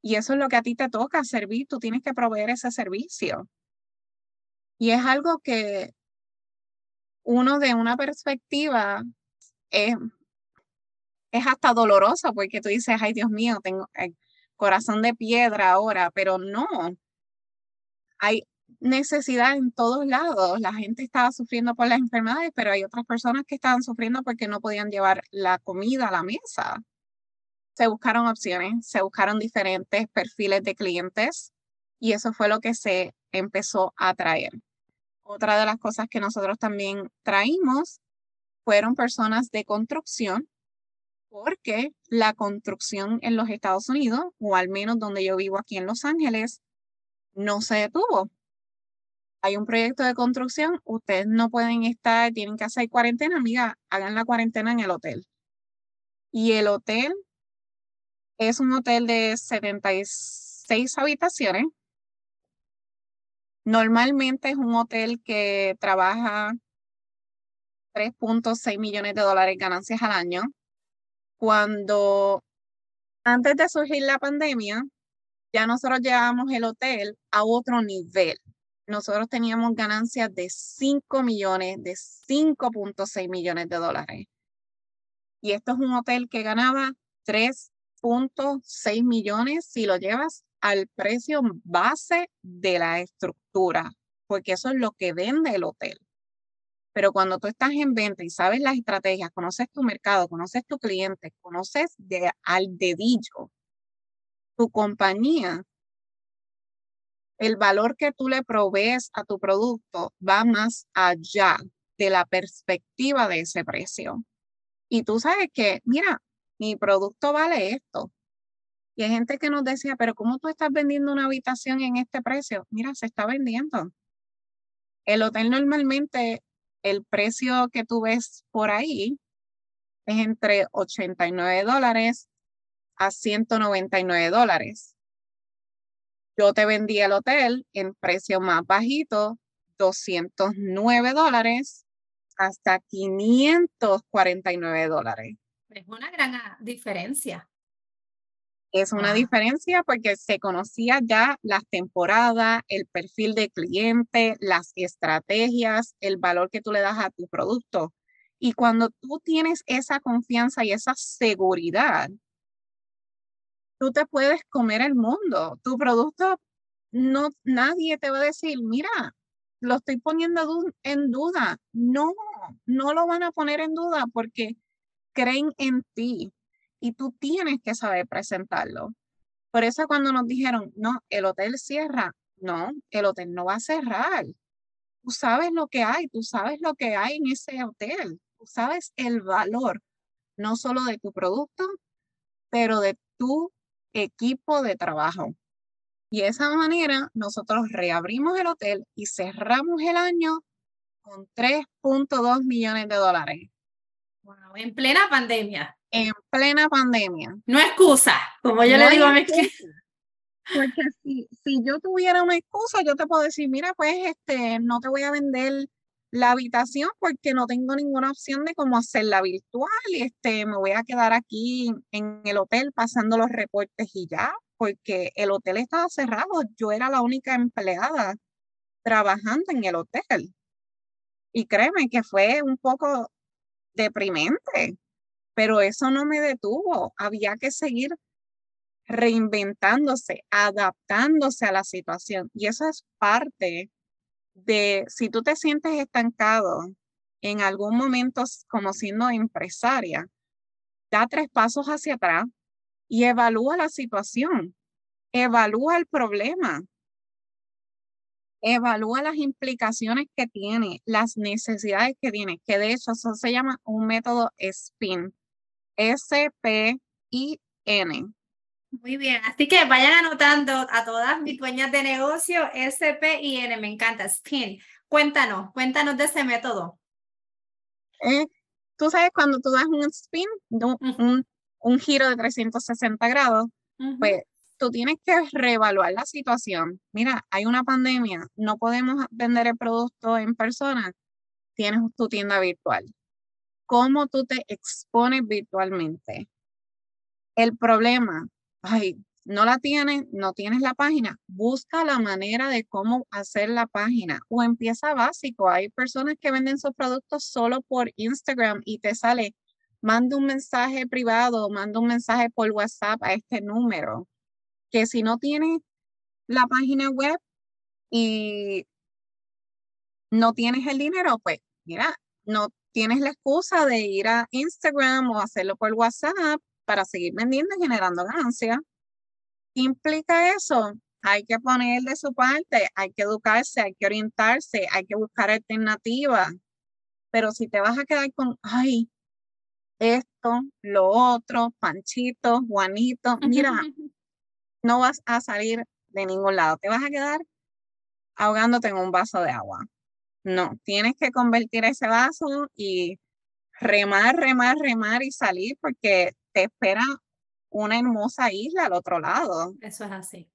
Y 0.02 0.14
eso 0.14 0.34
es 0.34 0.38
lo 0.38 0.48
que 0.48 0.56
a 0.56 0.62
ti 0.62 0.76
te 0.76 0.88
toca 0.88 1.24
servir, 1.24 1.66
tú 1.66 1.78
tienes 1.80 2.02
que 2.02 2.14
proveer 2.14 2.50
ese 2.50 2.70
servicio. 2.70 3.48
Y 4.78 4.90
es 4.92 5.04
algo 5.04 5.40
que 5.40 5.90
uno 7.24 7.58
de 7.58 7.74
una 7.74 7.96
perspectiva 7.96 9.02
es, 9.70 9.96
es 11.32 11.46
hasta 11.46 11.74
doloroso 11.74 12.32
porque 12.32 12.60
tú 12.60 12.68
dices, 12.68 12.96
ay 13.00 13.12
Dios 13.12 13.30
mío, 13.30 13.58
tengo 13.62 13.88
el 13.94 14.16
corazón 14.54 15.02
de 15.02 15.12
piedra 15.14 15.72
ahora, 15.72 16.12
pero 16.12 16.38
no. 16.38 16.66
Hay 18.18 18.44
necesidad 18.78 19.56
en 19.56 19.72
todos 19.72 20.06
lados. 20.06 20.60
La 20.60 20.72
gente 20.72 21.02
estaba 21.02 21.32
sufriendo 21.32 21.74
por 21.74 21.88
las 21.88 21.98
enfermedades, 21.98 22.50
pero 22.54 22.72
hay 22.72 22.84
otras 22.84 23.04
personas 23.04 23.44
que 23.46 23.56
estaban 23.56 23.82
sufriendo 23.82 24.22
porque 24.22 24.48
no 24.48 24.60
podían 24.60 24.90
llevar 24.90 25.22
la 25.30 25.58
comida 25.58 26.08
a 26.08 26.12
la 26.12 26.22
mesa 26.22 26.82
se 27.80 27.86
buscaron 27.86 28.26
opciones, 28.26 28.86
se 28.86 29.00
buscaron 29.00 29.38
diferentes 29.38 30.06
perfiles 30.08 30.62
de 30.62 30.74
clientes 30.74 31.54
y 31.98 32.12
eso 32.12 32.34
fue 32.34 32.46
lo 32.46 32.60
que 32.60 32.74
se 32.74 33.14
empezó 33.32 33.94
a 33.96 34.12
traer. 34.14 34.52
Otra 35.22 35.58
de 35.58 35.64
las 35.64 35.78
cosas 35.78 36.06
que 36.10 36.20
nosotros 36.20 36.58
también 36.58 37.10
traímos 37.22 38.00
fueron 38.64 38.94
personas 38.94 39.50
de 39.50 39.64
construcción, 39.64 40.46
porque 41.30 41.94
la 42.08 42.34
construcción 42.34 43.18
en 43.22 43.36
los 43.36 43.48
Estados 43.48 43.88
Unidos, 43.88 44.26
o 44.38 44.56
al 44.56 44.68
menos 44.68 44.98
donde 44.98 45.24
yo 45.24 45.36
vivo 45.36 45.58
aquí 45.58 45.78
en 45.78 45.86
Los 45.86 46.04
Ángeles, 46.04 46.60
no 47.32 47.62
se 47.62 47.76
detuvo. 47.76 48.28
Hay 49.42 49.56
un 49.56 49.64
proyecto 49.64 50.02
de 50.02 50.14
construcción, 50.14 50.80
ustedes 50.84 51.26
no 51.26 51.48
pueden 51.50 51.84
estar, 51.84 52.32
tienen 52.32 52.56
que 52.56 52.64
hacer 52.64 52.88
cuarentena, 52.90 53.36
amiga, 53.38 53.78
hagan 53.90 54.14
la 54.14 54.24
cuarentena 54.24 54.72
en 54.72 54.80
el 54.80 54.90
hotel. 54.90 55.26
Y 56.32 56.52
el 56.52 56.68
hotel 56.68 57.14
es 58.38 58.60
un 58.60 58.72
hotel 58.72 59.06
de 59.06 59.36
76 59.36 60.98
habitaciones. 60.98 61.64
Normalmente 63.64 64.50
es 64.50 64.56
un 64.56 64.74
hotel 64.74 65.20
que 65.22 65.76
trabaja 65.80 66.52
3.6 67.94 68.78
millones 68.78 69.14
de 69.14 69.22
dólares 69.22 69.56
ganancias 69.58 70.02
al 70.02 70.12
año. 70.12 70.42
Cuando 71.38 72.42
antes 73.24 73.56
de 73.56 73.68
surgir 73.68 74.02
la 74.02 74.18
pandemia, 74.18 74.82
ya 75.52 75.66
nosotros 75.66 76.00
llevábamos 76.00 76.50
el 76.52 76.64
hotel 76.64 77.18
a 77.30 77.44
otro 77.44 77.82
nivel. 77.82 78.38
Nosotros 78.90 79.28
teníamos 79.28 79.74
ganancias 79.74 80.34
de 80.34 80.48
5 80.50 81.22
millones, 81.22 81.76
de 81.80 81.94
5.6 81.94 83.28
millones 83.28 83.68
de 83.68 83.76
dólares. 83.76 84.26
Y 85.40 85.52
esto 85.52 85.72
es 85.72 85.78
un 85.78 85.92
hotel 85.94 86.28
que 86.28 86.42
ganaba 86.42 86.92
3 87.24 87.70
6 88.62 89.04
millones 89.04 89.66
si 89.66 89.86
lo 89.86 89.96
llevas 89.96 90.44
al 90.60 90.88
precio 90.88 91.40
base 91.62 92.30
de 92.42 92.78
la 92.78 93.00
estructura, 93.00 93.92
porque 94.26 94.52
eso 94.52 94.70
es 94.70 94.74
lo 94.74 94.90
que 94.90 95.12
vende 95.12 95.50
el 95.50 95.64
hotel. 95.64 95.98
Pero 96.92 97.12
cuando 97.12 97.38
tú 97.38 97.46
estás 97.46 97.70
en 97.70 97.94
venta 97.94 98.24
y 98.24 98.30
sabes 98.30 98.60
las 98.60 98.76
estrategias, 98.76 99.30
conoces 99.30 99.68
tu 99.70 99.82
mercado, 99.82 100.26
conoces 100.28 100.64
tu 100.66 100.78
cliente, 100.78 101.32
conoces 101.40 101.94
de, 101.96 102.30
al 102.42 102.76
dedillo 102.76 103.52
tu 104.56 104.68
compañía, 104.68 105.62
el 107.40 107.56
valor 107.56 107.96
que 107.96 108.12
tú 108.12 108.28
le 108.28 108.44
provees 108.44 109.10
a 109.14 109.24
tu 109.24 109.38
producto 109.38 110.12
va 110.26 110.44
más 110.44 110.86
allá 110.92 111.56
de 111.96 112.10
la 112.10 112.26
perspectiva 112.26 113.28
de 113.28 113.40
ese 113.40 113.64
precio. 113.64 114.22
Y 114.90 115.04
tú 115.04 115.18
sabes 115.20 115.48
que, 115.52 115.80
mira, 115.84 116.22
mi 116.58 116.76
producto 116.76 117.32
vale 117.32 117.72
esto. 117.72 118.12
Y 118.94 119.04
hay 119.04 119.10
gente 119.10 119.38
que 119.38 119.48
nos 119.48 119.64
decía, 119.64 119.96
pero 119.96 120.14
¿cómo 120.14 120.38
tú 120.38 120.48
estás 120.48 120.70
vendiendo 120.70 121.12
una 121.12 121.24
habitación 121.24 121.80
en 121.80 121.96
este 121.96 122.20
precio? 122.20 122.66
Mira, 122.68 122.94
se 122.94 123.06
está 123.06 123.24
vendiendo. 123.24 123.90
El 125.06 125.22
hotel 125.22 125.48
normalmente, 125.48 126.42
el 126.82 127.04
precio 127.06 127.68
que 127.72 127.84
tú 127.84 128.02
ves 128.02 128.44
por 128.50 128.70
ahí 128.70 129.18
es 130.04 130.18
entre 130.18 130.66
89 130.72 131.64
dólares 131.64 132.28
a 132.96 133.10
199 133.10 134.28
dólares. 134.28 134.94
Yo 136.40 136.54
te 136.54 136.64
vendí 136.64 136.98
el 137.00 137.12
hotel 137.12 137.66
en 137.74 137.92
precio 137.92 138.40
más 138.40 138.64
bajito, 138.64 139.38
209 139.76 141.12
dólares 141.12 141.84
hasta 142.38 142.78
549 142.78 144.88
dólares. 144.88 145.36
Es 145.68 145.86
una 145.86 146.10
gran 146.10 146.36
ah, 146.36 146.56
diferencia. 146.58 147.46
Es 148.72 148.94
una 148.94 149.12
diferencia 149.12 149.82
porque 149.82 150.16
se 150.16 150.38
conocía 150.38 151.00
ya 151.02 151.36
las 151.42 151.66
temporadas, 151.68 152.62
el 152.68 152.86
perfil 152.86 153.34
de 153.34 153.50
cliente, 153.50 154.38
las 154.40 154.72
estrategias, 154.76 155.94
el 156.00 156.16
valor 156.16 156.48
que 156.48 156.62
tú 156.62 156.72
le 156.72 156.80
das 156.80 156.98
a 156.98 157.10
tu 157.10 157.28
producto. 157.28 157.92
Y 158.38 158.54
cuando 158.54 158.88
tú 158.88 159.20
tienes 159.22 159.62
esa 159.66 160.00
confianza 160.00 160.64
y 160.64 160.72
esa 160.72 160.94
seguridad, 160.96 162.08
tú 163.80 163.92
te 163.92 164.06
puedes 164.06 164.42
comer 164.50 164.82
el 164.82 164.94
mundo. 164.94 165.58
Tu 165.64 165.78
producto, 165.78 166.38
no, 166.92 167.30
nadie 167.44 167.96
te 167.98 168.10
va 168.10 168.18
a 168.18 168.24
decir, 168.24 168.58
mira, 168.62 168.90
lo 169.60 169.76
estoy 169.76 169.96
poniendo 169.98 170.42
en 170.82 171.10
duda. 171.10 171.56
No, 171.72 172.12
no 172.66 172.92
lo 172.92 173.06
van 173.06 173.22
a 173.22 173.32
poner 173.32 173.60
en 173.60 173.74
duda 173.74 174.04
porque 174.12 174.56
creen 175.14 175.52
en 175.56 175.82
ti 175.94 176.32
y 176.78 176.92
tú 176.92 177.12
tienes 177.18 177.56
que 177.64 177.74
saber 177.74 178.06
presentarlo. 178.06 178.92
Por 179.50 179.64
eso 179.64 179.86
cuando 179.86 180.12
nos 180.12 180.26
dijeron, 180.26 180.72
no, 180.76 181.00
el 181.08 181.24
hotel 181.24 181.58
cierra, 181.58 182.12
no, 182.36 182.70
el 182.90 183.04
hotel 183.06 183.32
no 183.32 183.46
va 183.46 183.54
a 183.54 183.60
cerrar. 183.60 184.26
Tú 185.02 185.10
sabes 185.10 185.52
lo 185.52 185.68
que 185.68 185.82
hay, 185.82 186.08
tú 186.08 186.22
sabes 186.22 186.60
lo 186.60 186.74
que 186.74 186.96
hay 186.96 187.16
en 187.16 187.32
ese 187.32 187.64
hotel, 187.64 188.20
tú 188.38 188.44
sabes 188.46 188.92
el 188.96 189.22
valor, 189.22 189.82
no 190.36 190.56
solo 190.56 190.84
de 190.84 190.98
tu 190.98 191.12
producto, 191.12 191.66
pero 192.50 192.80
de 192.80 192.98
tu 193.16 193.50
equipo 193.92 194.62
de 194.62 194.76
trabajo. 194.76 195.34
Y 196.10 196.22
de 196.22 196.28
esa 196.28 196.54
manera 196.56 197.08
nosotros 197.14 197.68
reabrimos 197.70 198.38
el 198.38 198.46
hotel 198.46 198.84
y 198.94 199.06
cerramos 199.06 199.80
el 199.82 199.96
año 199.96 200.40
con 201.02 201.28
3.2 201.34 202.44
millones 202.44 202.88
de 202.88 202.96
dólares. 202.96 203.50
Wow, 204.22 204.56
en 204.56 204.74
plena 204.74 205.08
pandemia. 205.08 205.76
En 205.90 206.12
plena 206.30 206.68
pandemia. 206.68 207.36
No 207.46 207.58
excusa, 207.60 208.14
como 208.42 208.64
yo 208.64 208.76
le 208.76 208.90
digo 208.90 209.04
a 209.04 209.12
mi 209.12 209.24
Porque 209.24 210.82
si, 211.02 211.28
si 211.44 211.62
yo 211.64 211.78
tuviera 211.78 212.22
una 212.22 212.36
excusa, 212.36 212.82
yo 212.84 212.96
te 212.96 213.06
puedo 213.06 213.22
decir, 213.22 213.48
mira, 213.48 213.72
pues 213.74 213.94
este, 214.06 214.58
no 214.60 214.80
te 214.80 214.88
voy 214.88 215.02
a 215.02 215.12
vender 215.12 215.68
la 216.10 216.32
habitación 216.32 216.90
porque 216.98 217.34
no 217.34 217.46
tengo 217.46 217.76
ninguna 217.76 218.10
opción 218.10 218.44
de 218.44 218.54
cómo 218.54 218.76
hacerla 218.76 219.22
virtual 219.22 219.68
este, 219.92 220.46
me 220.46 220.56
voy 220.56 220.72
a 220.72 220.82
quedar 220.82 221.12
aquí 221.12 221.70
en 221.92 222.22
el 222.24 222.38
hotel 222.38 222.72
pasando 222.72 223.16
los 223.16 223.28
reportes 223.30 223.90
y 223.94 224.08
ya, 224.08 224.32
porque 224.56 225.12
el 225.14 225.30
hotel 225.30 225.58
estaba 225.58 225.88
cerrado. 225.88 226.42
Yo 226.56 226.72
era 226.72 226.90
la 226.90 227.02
única 227.02 227.34
empleada 227.34 228.16
trabajando 228.82 229.44
en 229.48 229.64
el 229.64 229.76
hotel. 229.76 230.34
Y 231.32 231.46
créeme 231.46 231.88
que 231.88 232.02
fue 232.02 232.42
un 232.42 232.56
poco 232.58 233.10
deprimente, 233.74 234.76
pero 235.34 235.60
eso 235.60 235.90
no 235.90 236.04
me 236.04 236.20
detuvo. 236.20 236.92
Había 236.96 237.36
que 237.36 237.50
seguir 237.52 237.90
reinventándose, 238.86 240.24
adaptándose 240.30 241.46
a 241.46 241.52
la 241.52 241.64
situación. 241.64 242.30
Y 242.34 242.46
eso 242.48 242.68
es 242.68 242.84
parte 242.98 243.70
de, 244.44 244.84
si 244.88 245.08
tú 245.08 245.22
te 245.22 245.36
sientes 245.36 245.72
estancado 245.74 246.72
en 247.22 247.40
algún 247.40 247.76
momento 247.76 248.24
como 248.48 248.72
siendo 248.72 249.08
empresaria, 249.10 250.06
da 250.90 251.06
tres 251.06 251.28
pasos 251.30 251.66
hacia 251.66 251.94
atrás 251.94 252.24
y 252.88 253.04
evalúa 253.04 253.56
la 253.56 253.68
situación, 253.68 254.56
evalúa 255.12 255.76
el 255.76 255.86
problema, 255.86 256.62
evalúa 258.42 259.02
las 259.02 259.16
implicaciones 259.16 260.06
que 260.16 260.26
tiene, 260.26 260.80
las 260.84 261.16
necesidades 261.16 261.94
que 262.00 262.10
tiene, 262.10 262.40
que 262.46 262.58
de 262.58 262.72
hecho 262.72 262.92
eso 262.92 263.14
se 263.14 263.32
llama 263.32 263.58
un 263.64 263.86
método 263.86 264.30
SPIN, 264.38 265.14
S-P-I-N. 265.76 266.80
Muy 268.70 268.96
bien, 268.96 269.20
así 269.24 269.48
que 269.48 269.64
vayan 269.64 270.04
anotando 270.04 270.52
a 270.52 270.84
todas 270.84 271.20
mis 271.20 271.38
dueñas 271.38 271.72
de 271.72 271.82
negocio, 271.82 272.48
S-P-I-N, 272.54 273.56
me 273.56 273.68
encanta, 273.68 274.08
SPIN. 274.08 274.60
Cuéntanos, 274.86 275.52
cuéntanos 275.52 275.96
de 275.96 276.04
ese 276.04 276.22
método. 276.22 276.78
Eh, 278.02 278.26
tú 278.76 278.90
sabes 278.90 279.10
cuando 279.12 279.40
tú 279.40 279.50
das 279.50 279.66
un 279.66 279.82
spin, 279.90 280.26
un, 280.48 281.26
un, 281.58 281.78
giro 281.80 282.08
de 282.08 282.16
360 282.16 283.08
grados, 283.08 283.48
pues 283.98 284.22
tú 284.56 284.70
tienes 284.70 284.96
que 285.04 285.14
reevaluar 285.32 285.92
la 285.92 286.04
situación. 286.06 286.80
Mira, 286.92 287.24
hay 287.30 287.46
una 287.46 287.64
pandemia, 287.64 288.26
no 288.36 288.56
podemos 288.56 289.04
vender 289.10 289.48
el 289.48 289.56
producto 289.56 290.16
en 290.16 290.34
persona, 290.34 290.92
tienes 291.54 291.80
tu 291.96 292.08
tienda 292.08 292.40
virtual. 292.40 292.84
¿Cómo 293.66 294.06
tú 294.06 294.24
te 294.24 294.44
expones 294.48 295.26
virtualmente? 295.26 296.28
El 297.36 297.56
problema, 297.56 298.26
ay, 298.62 298.96
no 299.24 299.44
la 299.44 299.58
tienes, 299.58 300.04
no 300.12 300.32
tienes 300.32 300.60
la 300.60 300.74
página, 300.74 301.18
busca 301.26 301.84
la 301.84 301.98
manera 301.98 302.48
de 302.48 302.64
cómo 302.64 303.06
hacer 303.10 303.50
la 303.50 303.66
página 303.66 304.20
o 304.28 304.42
empieza 304.42 304.94
básico. 304.94 305.48
Hay 305.50 305.68
personas 305.68 306.16
que 306.20 306.30
venden 306.32 306.58
sus 306.58 306.72
productos 306.74 307.24
solo 307.24 307.62
por 307.62 307.92
Instagram 307.96 308.62
y 308.64 308.78
te 308.78 308.94
sale, 308.94 309.34
manda 309.80 310.16
un 310.16 310.26
mensaje 310.26 310.86
privado, 310.86 311.48
manda 311.50 311.80
un 311.80 311.88
mensaje 311.88 312.30
por 312.30 312.50
WhatsApp 312.50 313.02
a 313.02 313.14
este 313.14 313.40
número 313.40 314.08
que 314.70 314.86
si 314.86 315.02
no 315.02 315.18
tienes 315.18 315.60
la 316.26 316.46
página 316.46 316.90
web 316.90 317.18
y 317.90 318.66
no 320.10 320.32
tienes 320.32 320.66
el 320.66 320.78
dinero, 320.78 321.18
pues 321.18 321.38
mira, 321.64 321.94
no 322.24 322.48
tienes 322.72 323.00
la 323.00 323.10
excusa 323.10 323.66
de 323.66 323.80
ir 323.80 324.08
a 324.08 324.28
Instagram 324.30 325.10
o 325.10 325.20
hacerlo 325.20 325.56
por 325.56 325.72
WhatsApp 325.74 326.40
para 326.70 326.84
seguir 326.84 327.12
vendiendo 327.16 327.52
y 327.58 327.62
generando 327.62 328.04
ganancias. 328.04 328.58
¿Qué 329.52 329.62
implica 329.62 330.32
eso? 330.36 330.74
Hay 331.02 331.24
que 331.24 331.40
poner 331.40 331.82
de 331.82 331.96
su 331.96 332.14
parte, 332.14 332.68
hay 332.76 332.92
que 332.92 333.02
educarse, 333.02 333.60
hay 333.60 333.74
que 333.74 333.86
orientarse, 333.86 334.68
hay 334.70 334.86
que 334.86 334.94
buscar 334.94 335.32
alternativas. 335.32 336.32
Pero 337.10 337.32
si 337.32 337.48
te 337.48 337.60
vas 337.60 337.76
a 337.76 337.84
quedar 337.84 338.12
con, 338.12 338.38
ay, 338.42 338.88
esto, 339.80 340.42
lo 340.62 340.86
otro, 340.90 341.52
Panchito, 341.58 342.42
Juanito, 342.46 343.18
mira, 343.26 343.50
no 344.62 344.78
vas 344.78 345.02
a 345.06 345.20
salir 345.20 345.64
de 345.88 346.06
ningún 346.06 346.36
lado. 346.36 346.56
Te 346.58 346.68
vas 346.68 346.84
a 346.84 346.88
quedar 346.88 347.20
ahogándote 348.14 348.68
en 348.68 348.76
un 348.76 348.92
vaso 348.92 349.20
de 349.22 349.32
agua. 349.32 349.66
No, 350.22 350.56
tienes 350.62 350.94
que 350.96 351.10
convertir 351.10 351.64
ese 351.64 351.88
vaso 351.88 352.46
y 352.54 353.00
remar, 353.60 354.14
remar, 354.14 354.56
remar 354.56 355.02
y 355.02 355.10
salir 355.10 355.56
porque 355.60 356.12
te 356.32 356.44
espera 356.44 356.84
una 357.50 357.78
hermosa 357.78 358.32
isla 358.32 358.66
al 358.66 358.72
otro 358.72 359.00
lado. 359.00 359.54
Eso 359.60 359.84
es 359.84 359.92
así. 359.92 360.30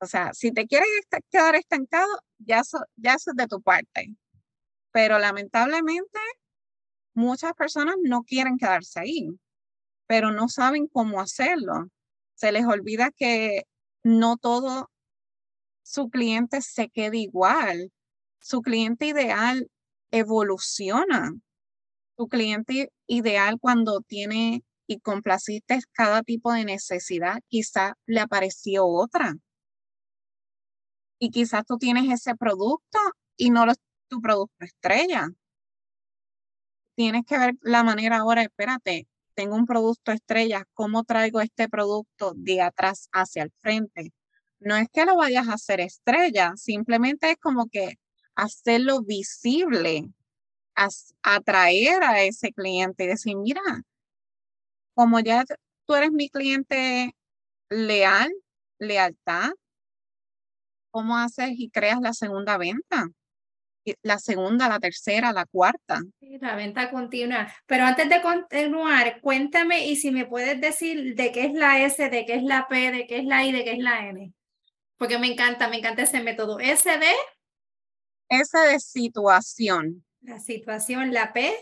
O 0.00 0.06
sea, 0.06 0.32
si 0.32 0.52
te 0.52 0.66
quieres 0.66 0.88
quedar 1.30 1.56
estancado, 1.56 2.08
ya, 2.38 2.62
ya 2.96 3.14
eso 3.14 3.30
es 3.30 3.36
de 3.36 3.46
tu 3.46 3.60
parte. 3.60 4.14
Pero 4.92 5.18
lamentablemente, 5.18 6.18
muchas 7.14 7.52
personas 7.54 7.96
no 8.02 8.22
quieren 8.22 8.56
quedarse 8.56 9.00
ahí, 9.00 9.28
pero 10.06 10.30
no 10.30 10.48
saben 10.48 10.86
cómo 10.86 11.20
hacerlo 11.20 11.88
se 12.38 12.52
les 12.52 12.64
olvida 12.66 13.10
que 13.10 13.64
no 14.04 14.36
todo 14.36 14.90
su 15.82 16.08
cliente 16.08 16.62
se 16.62 16.88
quede 16.88 17.18
igual. 17.18 17.92
Su 18.40 18.62
cliente 18.62 19.06
ideal 19.06 19.68
evoluciona. 20.12 21.32
Su 22.16 22.28
cliente 22.28 22.92
ideal 23.08 23.58
cuando 23.60 24.00
tiene 24.02 24.62
y 24.88 25.00
complaciste 25.00 25.78
cada 25.92 26.22
tipo 26.22 26.52
de 26.52 26.64
necesidad, 26.64 27.40
quizás 27.46 27.92
le 28.06 28.20
apareció 28.20 28.86
otra. 28.86 29.36
Y 31.20 31.30
quizás 31.30 31.64
tú 31.66 31.76
tienes 31.76 32.10
ese 32.10 32.34
producto 32.34 32.98
y 33.36 33.50
no 33.50 33.66
lo, 33.66 33.74
tu 34.08 34.20
producto 34.20 34.64
estrella. 34.64 35.28
Tienes 36.96 37.24
que 37.26 37.38
ver 37.38 37.54
la 37.60 37.84
manera 37.84 38.16
ahora, 38.16 38.42
espérate, 38.42 39.06
tengo 39.34 39.56
un 39.56 39.66
producto 39.66 40.10
estrella, 40.10 40.64
¿cómo 40.72 41.04
traigo 41.04 41.40
este 41.40 41.68
producto 41.68 42.32
de 42.34 42.62
atrás 42.62 43.08
hacia 43.12 43.42
el 43.42 43.52
frente? 43.58 44.12
No 44.58 44.74
es 44.74 44.88
que 44.90 45.04
lo 45.04 45.16
vayas 45.16 45.48
a 45.48 45.54
hacer 45.54 45.80
estrella, 45.80 46.54
simplemente 46.56 47.30
es 47.30 47.36
como 47.36 47.68
que 47.68 47.98
hacerlo 48.34 49.02
visible, 49.02 50.10
atraer 51.22 52.02
a 52.02 52.22
ese 52.22 52.52
cliente 52.52 53.04
y 53.04 53.08
decir, 53.08 53.36
mira, 53.36 53.60
como 54.98 55.20
ya 55.20 55.44
tú 55.86 55.94
eres 55.94 56.10
mi 56.10 56.28
cliente 56.28 57.14
leal, 57.70 58.32
lealtad, 58.80 59.50
¿cómo 60.90 61.16
haces 61.16 61.50
y 61.52 61.70
creas 61.70 62.00
la 62.00 62.12
segunda 62.12 62.58
venta? 62.58 63.06
la 64.02 64.18
segunda, 64.18 64.68
la 64.68 64.80
tercera, 64.80 65.32
la 65.32 65.46
cuarta. 65.46 66.02
la 66.20 66.56
venta 66.56 66.90
continua. 66.90 67.50
Pero 67.64 67.84
antes 67.84 68.08
de 68.08 68.20
continuar, 68.20 69.20
cuéntame 69.22 69.86
y 69.86 69.96
si 69.96 70.10
me 70.10 70.26
puedes 70.26 70.60
decir 70.60 71.14
de 71.14 71.32
qué 71.32 71.46
es 71.46 71.54
la 71.54 71.80
S, 71.80 72.10
de 72.10 72.26
qué 72.26 72.34
es 72.34 72.42
la 72.42 72.66
P, 72.68 72.90
de 72.90 73.06
qué 73.06 73.18
es 73.18 73.24
la 73.24 73.46
I, 73.46 73.52
de 73.52 73.64
qué 73.64 73.72
es 73.72 73.78
la 73.78 74.08
N. 74.08 74.34
Porque 74.98 75.18
me 75.18 75.32
encanta, 75.32 75.68
me 75.68 75.78
encanta 75.78 76.02
ese 76.02 76.22
método. 76.22 76.58
S 76.58 76.86
de... 76.86 77.12
S 78.28 78.58
de 78.58 78.80
situación. 78.80 80.04
La 80.20 80.40
situación, 80.40 81.14
la 81.14 81.32
P. 81.32 81.54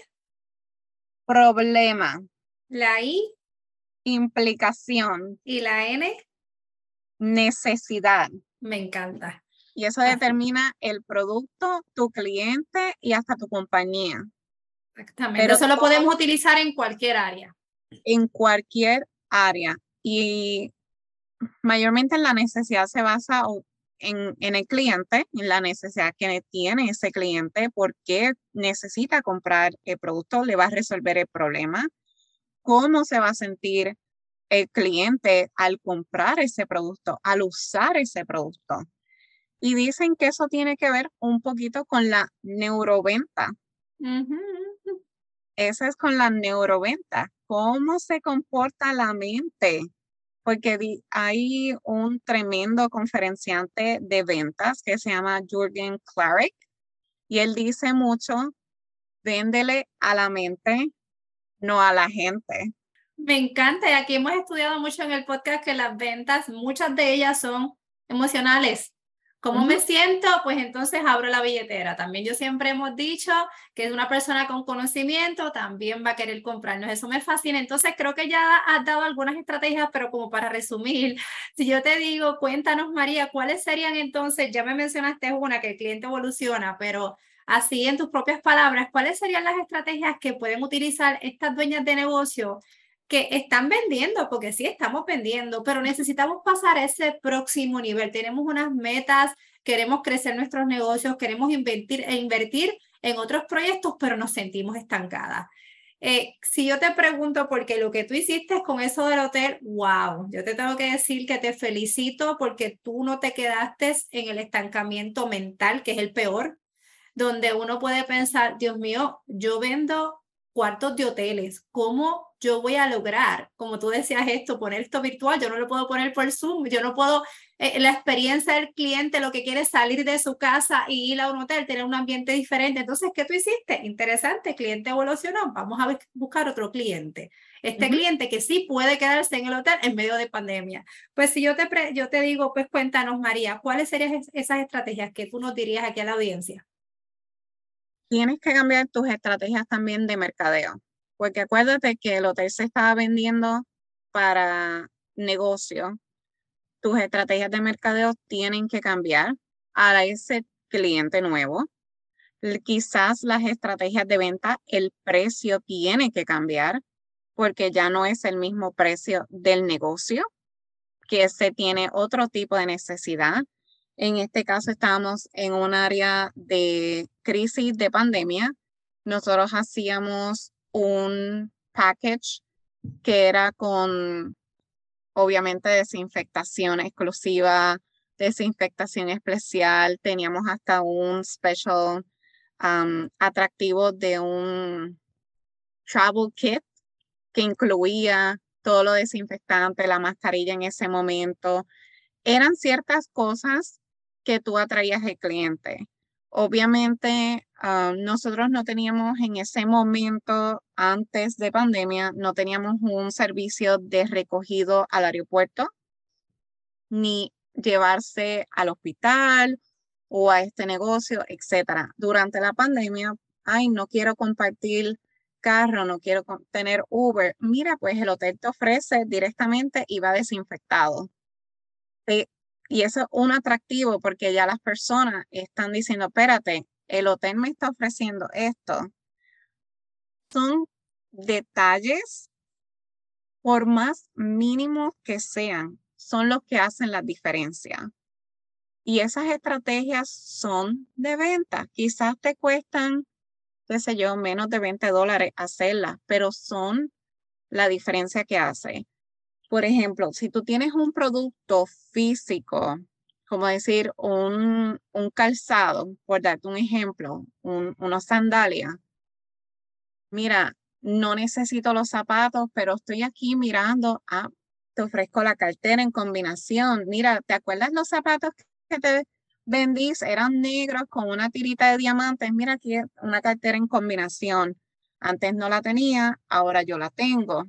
Problema. 1.26 2.24
La 2.68 3.00
I. 3.00 3.32
Implicación. 4.04 5.40
¿Y 5.44 5.60
la 5.60 5.86
N? 5.88 6.16
Necesidad. 7.18 8.28
Me 8.60 8.76
encanta. 8.76 9.44
Y 9.74 9.84
eso 9.84 10.00
determina 10.00 10.72
el 10.80 11.02
producto, 11.02 11.82
tu 11.94 12.10
cliente 12.10 12.94
y 13.00 13.12
hasta 13.12 13.36
tu 13.36 13.48
compañía. 13.48 14.22
Exactamente. 14.96 15.42
Pero 15.42 15.54
eso 15.54 15.68
lo 15.68 15.76
podemos 15.76 16.14
utilizar 16.14 16.58
en 16.58 16.74
cualquier 16.74 17.16
área. 17.16 17.54
En 18.04 18.26
cualquier 18.28 19.06
área. 19.28 19.76
Y 20.02 20.72
mayormente 21.62 22.16
la 22.18 22.32
necesidad 22.32 22.86
se 22.86 23.02
basa 23.02 23.44
en, 23.98 24.34
en, 24.40 24.56
el 24.56 24.66
cliente, 24.66 25.26
en 25.32 25.48
la 25.48 25.60
necesidad 25.60 26.14
que 26.16 26.42
tiene 26.50 26.88
ese 26.88 27.10
cliente, 27.10 27.70
por 27.70 27.94
qué 28.04 28.32
necesita 28.52 29.22
comprar 29.22 29.72
el 29.84 29.98
producto, 29.98 30.44
le 30.44 30.56
va 30.56 30.64
a 30.64 30.70
resolver 30.70 31.18
el 31.18 31.26
problema, 31.26 31.86
cómo 32.66 33.04
se 33.04 33.20
va 33.20 33.28
a 33.28 33.34
sentir 33.34 33.96
el 34.50 34.68
cliente 34.70 35.50
al 35.54 35.80
comprar 35.80 36.40
ese 36.40 36.66
producto, 36.66 37.18
al 37.22 37.42
usar 37.42 37.96
ese 37.96 38.26
producto. 38.26 38.82
Y 39.60 39.74
dicen 39.74 40.16
que 40.16 40.26
eso 40.26 40.48
tiene 40.48 40.76
que 40.76 40.90
ver 40.90 41.08
un 41.20 41.40
poquito 41.40 41.84
con 41.84 42.10
la 42.10 42.28
neuroventa. 42.42 43.52
Eso 45.56 45.84
es 45.86 45.96
con 45.96 46.18
la 46.18 46.28
neuroventa. 46.28 47.32
¿Cómo 47.46 48.00
se 48.00 48.20
comporta 48.20 48.92
la 48.92 49.14
mente? 49.14 49.80
Porque 50.42 51.00
hay 51.10 51.74
un 51.84 52.20
tremendo 52.20 52.88
conferenciante 52.88 53.98
de 54.02 54.24
ventas 54.24 54.82
que 54.82 54.98
se 54.98 55.10
llama 55.10 55.40
Jürgen 55.48 55.98
Klarik 56.12 56.54
y 57.28 57.38
él 57.38 57.54
dice 57.54 57.94
mucho, 57.94 58.34
véndele 59.24 59.88
a 60.00 60.14
la 60.14 60.30
mente, 60.30 60.92
no 61.58 61.80
a 61.80 61.92
la 61.92 62.08
gente. 62.08 62.72
Me 63.16 63.36
encanta 63.36 63.90
y 63.90 63.94
aquí 63.94 64.16
hemos 64.16 64.32
estudiado 64.32 64.78
mucho 64.78 65.02
en 65.02 65.12
el 65.12 65.24
podcast 65.24 65.64
que 65.64 65.74
las 65.74 65.96
ventas, 65.96 66.48
muchas 66.48 66.94
de 66.94 67.12
ellas 67.12 67.40
son 67.40 67.72
emocionales. 68.08 68.92
¿Cómo 69.40 69.64
me 69.64 69.78
siento? 69.78 70.26
Pues 70.42 70.58
entonces 70.58 71.02
abro 71.06 71.28
la 71.28 71.40
billetera. 71.40 71.94
También 71.94 72.24
yo 72.24 72.34
siempre 72.34 72.70
hemos 72.70 72.96
dicho 72.96 73.30
que 73.74 73.84
es 73.84 73.92
una 73.92 74.08
persona 74.08 74.48
con 74.48 74.64
conocimiento, 74.64 75.52
también 75.52 76.04
va 76.04 76.10
a 76.10 76.16
querer 76.16 76.42
comprarnos. 76.42 76.90
Eso 76.90 77.06
me 77.06 77.20
fascina. 77.20 77.60
Entonces 77.60 77.94
creo 77.96 78.14
que 78.14 78.28
ya 78.28 78.56
has 78.56 78.84
dado 78.84 79.02
algunas 79.02 79.36
estrategias, 79.36 79.88
pero 79.92 80.10
como 80.10 80.30
para 80.30 80.48
resumir, 80.48 81.20
si 81.56 81.66
yo 81.66 81.80
te 81.80 81.96
digo, 81.96 82.38
cuéntanos 82.38 82.90
María, 82.90 83.28
¿cuáles 83.30 83.62
serían 83.62 83.94
entonces? 83.94 84.50
Ya 84.50 84.64
me 84.64 84.74
mencionaste 84.74 85.32
una, 85.32 85.60
que 85.60 85.70
el 85.70 85.76
cliente 85.76 86.06
evoluciona, 86.06 86.76
pero 86.76 87.16
así 87.46 87.86
en 87.86 87.96
tus 87.96 88.10
propias 88.10 88.40
palabras, 88.40 88.88
¿cuáles 88.92 89.18
serían 89.18 89.44
las 89.44 89.58
estrategias 89.58 90.16
que 90.20 90.34
pueden 90.34 90.62
utilizar 90.62 91.18
estas 91.22 91.54
dueñas 91.54 91.84
de 91.84 91.94
negocio 91.94 92.60
que 93.08 93.28
están 93.30 93.68
vendiendo, 93.68 94.28
porque 94.28 94.52
sí 94.52 94.66
estamos 94.66 95.04
vendiendo, 95.06 95.62
pero 95.62 95.80
necesitamos 95.80 96.38
pasar 96.44 96.76
a 96.76 96.84
ese 96.84 97.18
próximo 97.22 97.80
nivel. 97.80 98.10
Tenemos 98.10 98.44
unas 98.44 98.72
metas, 98.72 99.32
queremos 99.62 100.00
crecer 100.02 100.34
nuestros 100.34 100.66
negocios, 100.66 101.16
queremos 101.16 101.52
invertir, 101.52 102.04
e 102.06 102.16
invertir 102.16 102.76
en 103.02 103.18
otros 103.18 103.44
proyectos, 103.48 103.94
pero 104.00 104.16
nos 104.16 104.32
sentimos 104.32 104.76
estancadas. 104.76 105.46
Eh, 106.00 106.34
si 106.42 106.66
yo 106.66 106.78
te 106.78 106.90
pregunto, 106.92 107.48
porque 107.48 107.78
lo 107.78 107.90
que 107.90 108.04
tú 108.04 108.14
hiciste 108.14 108.62
con 108.62 108.80
eso 108.80 109.06
del 109.06 109.20
hotel, 109.20 109.58
wow, 109.62 110.28
yo 110.30 110.44
te 110.44 110.54
tengo 110.54 110.76
que 110.76 110.92
decir 110.92 111.26
que 111.26 111.38
te 111.38 111.52
felicito 111.52 112.36
porque 112.38 112.78
tú 112.82 113.02
no 113.04 113.18
te 113.18 113.32
quedaste 113.32 113.96
en 114.10 114.28
el 114.28 114.38
estancamiento 114.38 115.26
mental, 115.26 115.82
que 115.82 115.92
es 115.92 115.98
el 115.98 116.12
peor, 116.12 116.58
donde 117.16 117.54
uno 117.54 117.78
puede 117.78 118.04
pensar, 118.04 118.58
Dios 118.58 118.78
mío, 118.78 119.22
yo 119.26 119.58
vendo 119.58 120.20
cuartos 120.52 120.96
de 120.96 121.06
hoteles. 121.06 121.66
¿Cómo 121.72 122.28
yo 122.40 122.60
voy 122.60 122.76
a 122.76 122.88
lograr, 122.88 123.50
como 123.56 123.78
tú 123.78 123.88
decías 123.88 124.28
esto, 124.28 124.58
poner 124.58 124.82
esto 124.82 125.00
virtual? 125.00 125.40
Yo 125.40 125.48
no 125.48 125.56
lo 125.56 125.66
puedo 125.66 125.88
poner 125.88 126.12
por 126.12 126.30
Zoom, 126.30 126.66
yo 126.68 126.82
no 126.82 126.94
puedo, 126.94 127.24
eh, 127.58 127.80
la 127.80 127.90
experiencia 127.90 128.54
del 128.54 128.74
cliente 128.74 129.20
lo 129.20 129.32
que 129.32 129.44
quiere 129.44 129.62
es 129.62 129.70
salir 129.70 130.04
de 130.04 130.18
su 130.18 130.36
casa 130.36 130.84
y 130.88 131.10
ir 131.10 131.22
a 131.22 131.30
un 131.30 131.38
hotel, 131.38 131.66
tener 131.66 131.86
un 131.86 131.94
ambiente 131.94 132.32
diferente. 132.32 132.80
Entonces, 132.80 133.10
¿qué 133.14 133.24
tú 133.24 133.32
hiciste? 133.32 133.80
Interesante, 133.84 134.54
cliente 134.54 134.90
evolucionó, 134.90 135.52
vamos 135.54 135.80
a 135.80 135.98
buscar 136.12 136.48
otro 136.48 136.70
cliente. 136.70 137.30
Este 137.62 137.88
cliente 137.88 138.28
que 138.28 138.42
sí 138.42 138.66
puede 138.68 138.98
quedarse 138.98 139.36
en 139.36 139.46
el 139.46 139.54
hotel 139.54 139.78
en 139.82 139.94
medio 139.94 140.16
de 140.16 140.28
pandemia. 140.28 140.84
Pues 141.14 141.30
si 141.30 141.40
yo 141.42 141.56
te, 141.56 141.66
yo 141.94 142.10
te 142.10 142.20
digo, 142.20 142.52
pues 142.52 142.66
cuéntanos, 142.70 143.18
María, 143.18 143.58
¿cuáles 143.62 143.88
serían 143.88 144.20
esas 144.34 144.60
estrategias 144.60 145.12
que 145.14 145.26
tú 145.26 145.40
nos 145.40 145.54
dirías 145.54 145.84
aquí 145.84 146.00
a 146.00 146.04
la 146.04 146.12
audiencia? 146.12 146.66
Tienes 148.08 148.38
que 148.40 148.52
cambiar 148.52 148.88
tus 148.88 149.08
estrategias 149.08 149.66
también 149.68 150.06
de 150.06 150.16
mercadeo, 150.16 150.80
porque 151.16 151.40
acuérdate 151.40 151.96
que 151.96 152.16
el 152.16 152.26
hotel 152.26 152.50
se 152.50 152.64
estaba 152.64 152.94
vendiendo 152.94 153.64
para 154.12 154.88
negocio. 155.14 155.98
Tus 156.80 156.98
estrategias 156.98 157.50
de 157.50 157.60
mercadeo 157.60 158.14
tienen 158.28 158.68
que 158.68 158.80
cambiar 158.80 159.34
a 159.74 160.04
ese 160.04 160.44
cliente 160.68 161.20
nuevo. 161.20 161.64
Quizás 162.64 163.22
las 163.22 163.42
estrategias 163.42 164.06
de 164.06 164.18
venta, 164.18 164.58
el 164.66 164.92
precio 165.04 165.60
tiene 165.60 166.12
que 166.12 166.24
cambiar 166.24 166.80
porque 167.34 167.70
ya 167.70 167.90
no 167.90 168.06
es 168.06 168.24
el 168.24 168.36
mismo 168.36 168.72
precio 168.72 169.26
del 169.28 169.66
negocio, 169.66 170.24
que 171.08 171.28
se 171.28 171.50
tiene 171.50 171.88
otro 171.92 172.28
tipo 172.28 172.56
de 172.56 172.66
necesidad 172.66 173.44
en 173.96 174.18
este 174.18 174.44
caso 174.44 174.70
estamos 174.70 175.28
en 175.32 175.52
un 175.54 175.74
área 175.74 176.32
de 176.34 177.08
crisis 177.22 177.76
de 177.76 177.90
pandemia. 177.90 178.52
Nosotros 179.04 179.52
hacíamos 179.52 180.52
un 180.72 181.52
package 181.72 182.40
que 183.02 183.28
era 183.28 183.52
con, 183.52 184.36
obviamente, 185.14 185.68
desinfectación 185.70 186.80
exclusiva, 186.80 187.78
desinfectación 188.18 189.08
especial. 189.08 189.98
Teníamos 190.02 190.42
hasta 190.48 190.82
un 190.82 191.24
special 191.24 192.04
um, 192.62 193.08
atractivo 193.18 193.92
de 193.92 194.20
un 194.20 195.00
travel 195.84 196.32
kit 196.34 196.62
que 197.32 197.42
incluía 197.42 198.38
todo 198.62 198.84
lo 198.84 198.92
desinfectante, 198.92 199.86
la 199.86 199.98
mascarilla 200.00 200.52
en 200.54 200.62
ese 200.62 200.88
momento. 200.88 201.66
Eran 202.24 202.56
ciertas 202.56 203.08
cosas 203.12 203.80
que 204.26 204.40
tú 204.40 204.58
atraías 204.58 205.02
al 205.04 205.16
cliente. 205.18 205.88
Obviamente, 206.30 207.46
ah, 207.60 207.94
nosotros 207.96 208.50
no 208.50 208.64
teníamos 208.64 209.18
en 209.20 209.36
ese 209.36 209.66
momento, 209.66 210.62
antes 210.74 211.36
de 211.36 211.52
pandemia, 211.52 212.12
no 212.14 212.34
teníamos 212.34 212.74
un 212.82 213.12
servicio 213.12 213.78
de 213.78 214.04
recogido 214.06 214.86
al 214.90 215.04
aeropuerto, 215.06 215.68
ni 216.90 217.32
llevarse 217.54 218.46
al 218.50 218.70
hospital 218.70 219.60
o 220.08 220.30
a 220.30 220.42
este 220.42 220.66
negocio, 220.66 221.24
etcétera. 221.28 221.90
Durante 221.96 222.40
la 222.40 222.52
pandemia, 222.52 223.14
ay, 223.44 223.68
no 223.68 223.86
quiero 223.86 224.16
compartir 224.16 224.98
carro, 225.40 225.84
no 225.84 226.00
quiero 226.00 226.24
tener 226.50 226.82
Uber. 226.90 227.36
Mira, 227.38 227.76
pues 227.78 227.96
el 227.98 228.08
hotel 228.08 228.38
te 228.40 228.48
ofrece 228.48 229.04
directamente 229.06 229.84
y 229.88 230.00
va 230.00 230.12
desinfectado. 230.12 231.08
Y 232.68 232.82
eso 232.82 233.00
es 233.00 233.06
un 233.10 233.32
atractivo 233.32 234.00
porque 234.00 234.32
ya 234.32 234.46
las 234.46 234.58
personas 234.58 235.24
están 235.30 235.72
diciendo, 235.72 236.06
espérate, 236.06 236.66
el 236.88 237.06
hotel 237.06 237.36
me 237.36 237.48
está 237.48 237.68
ofreciendo 237.68 238.28
esto. 238.32 238.92
Son 240.30 240.66
detalles, 241.10 242.30
por 243.42 243.66
más 243.66 244.10
mínimos 244.14 244.92
que 245.04 245.20
sean, 245.20 245.78
son 245.94 246.28
los 246.28 246.40
que 246.44 246.58
hacen 246.58 246.90
la 246.90 247.02
diferencia. 247.02 247.90
Y 248.84 249.00
esas 249.00 249.26
estrategias 249.26 250.08
son 250.10 250.88
de 250.94 251.16
venta. 251.16 251.66
Quizás 251.72 252.14
te 252.20 252.36
cuestan, 252.36 253.06
qué 253.66 253.80
sé 253.80 253.96
yo, 253.96 254.16
menos 254.16 254.48
de 254.48 254.58
20 254.60 254.88
dólares 254.88 255.32
hacerlas, 255.36 255.96
pero 256.06 256.30
son 256.32 256.92
la 257.48 257.68
diferencia 257.68 258.24
que 258.24 258.38
hace. 258.38 258.86
Por 259.48 259.64
ejemplo, 259.64 260.12
si 260.12 260.28
tú 260.28 260.42
tienes 260.42 260.72
un 260.74 260.92
producto 260.92 261.66
físico, 261.66 262.78
como 263.28 263.46
decir 263.46 263.92
un, 263.96 264.80
un 264.92 265.10
calzado, 265.10 265.96
por 266.04 266.22
darte 266.22 266.48
un 266.48 266.56
ejemplo, 266.56 267.24
un, 267.42 267.74
una 267.78 268.00
sandalia, 268.00 268.78
mira, 270.10 270.54
no 270.80 271.14
necesito 271.14 271.72
los 271.74 271.88
zapatos, 271.88 272.48
pero 272.54 272.74
estoy 272.74 273.02
aquí 273.02 273.36
mirando, 273.36 274.02
ah, 274.08 274.28
te 274.74 274.82
ofrezco 274.82 275.22
la 275.22 275.36
cartera 275.36 275.82
en 275.82 275.90
combinación. 275.90 276.84
Mira, 276.86 277.20
¿te 277.26 277.34
acuerdas 277.34 277.70
los 277.72 277.88
zapatos 277.88 278.30
que 278.68 278.78
te 278.78 279.04
vendí? 279.44 279.92
Eran 280.06 280.40
negros 280.40 280.82
con 280.88 281.08
una 281.08 281.30
tirita 281.30 281.70
de 281.70 281.78
diamantes. 281.78 282.32
Mira 282.32 282.54
aquí 282.54 282.76
una 283.02 283.20
cartera 283.20 283.56
en 283.56 283.68
combinación. 283.68 284.60
Antes 285.00 285.34
no 285.34 285.48
la 285.48 285.62
tenía, 285.62 286.20
ahora 286.28 286.62
yo 286.62 286.78
la 286.78 286.90
tengo 286.90 287.44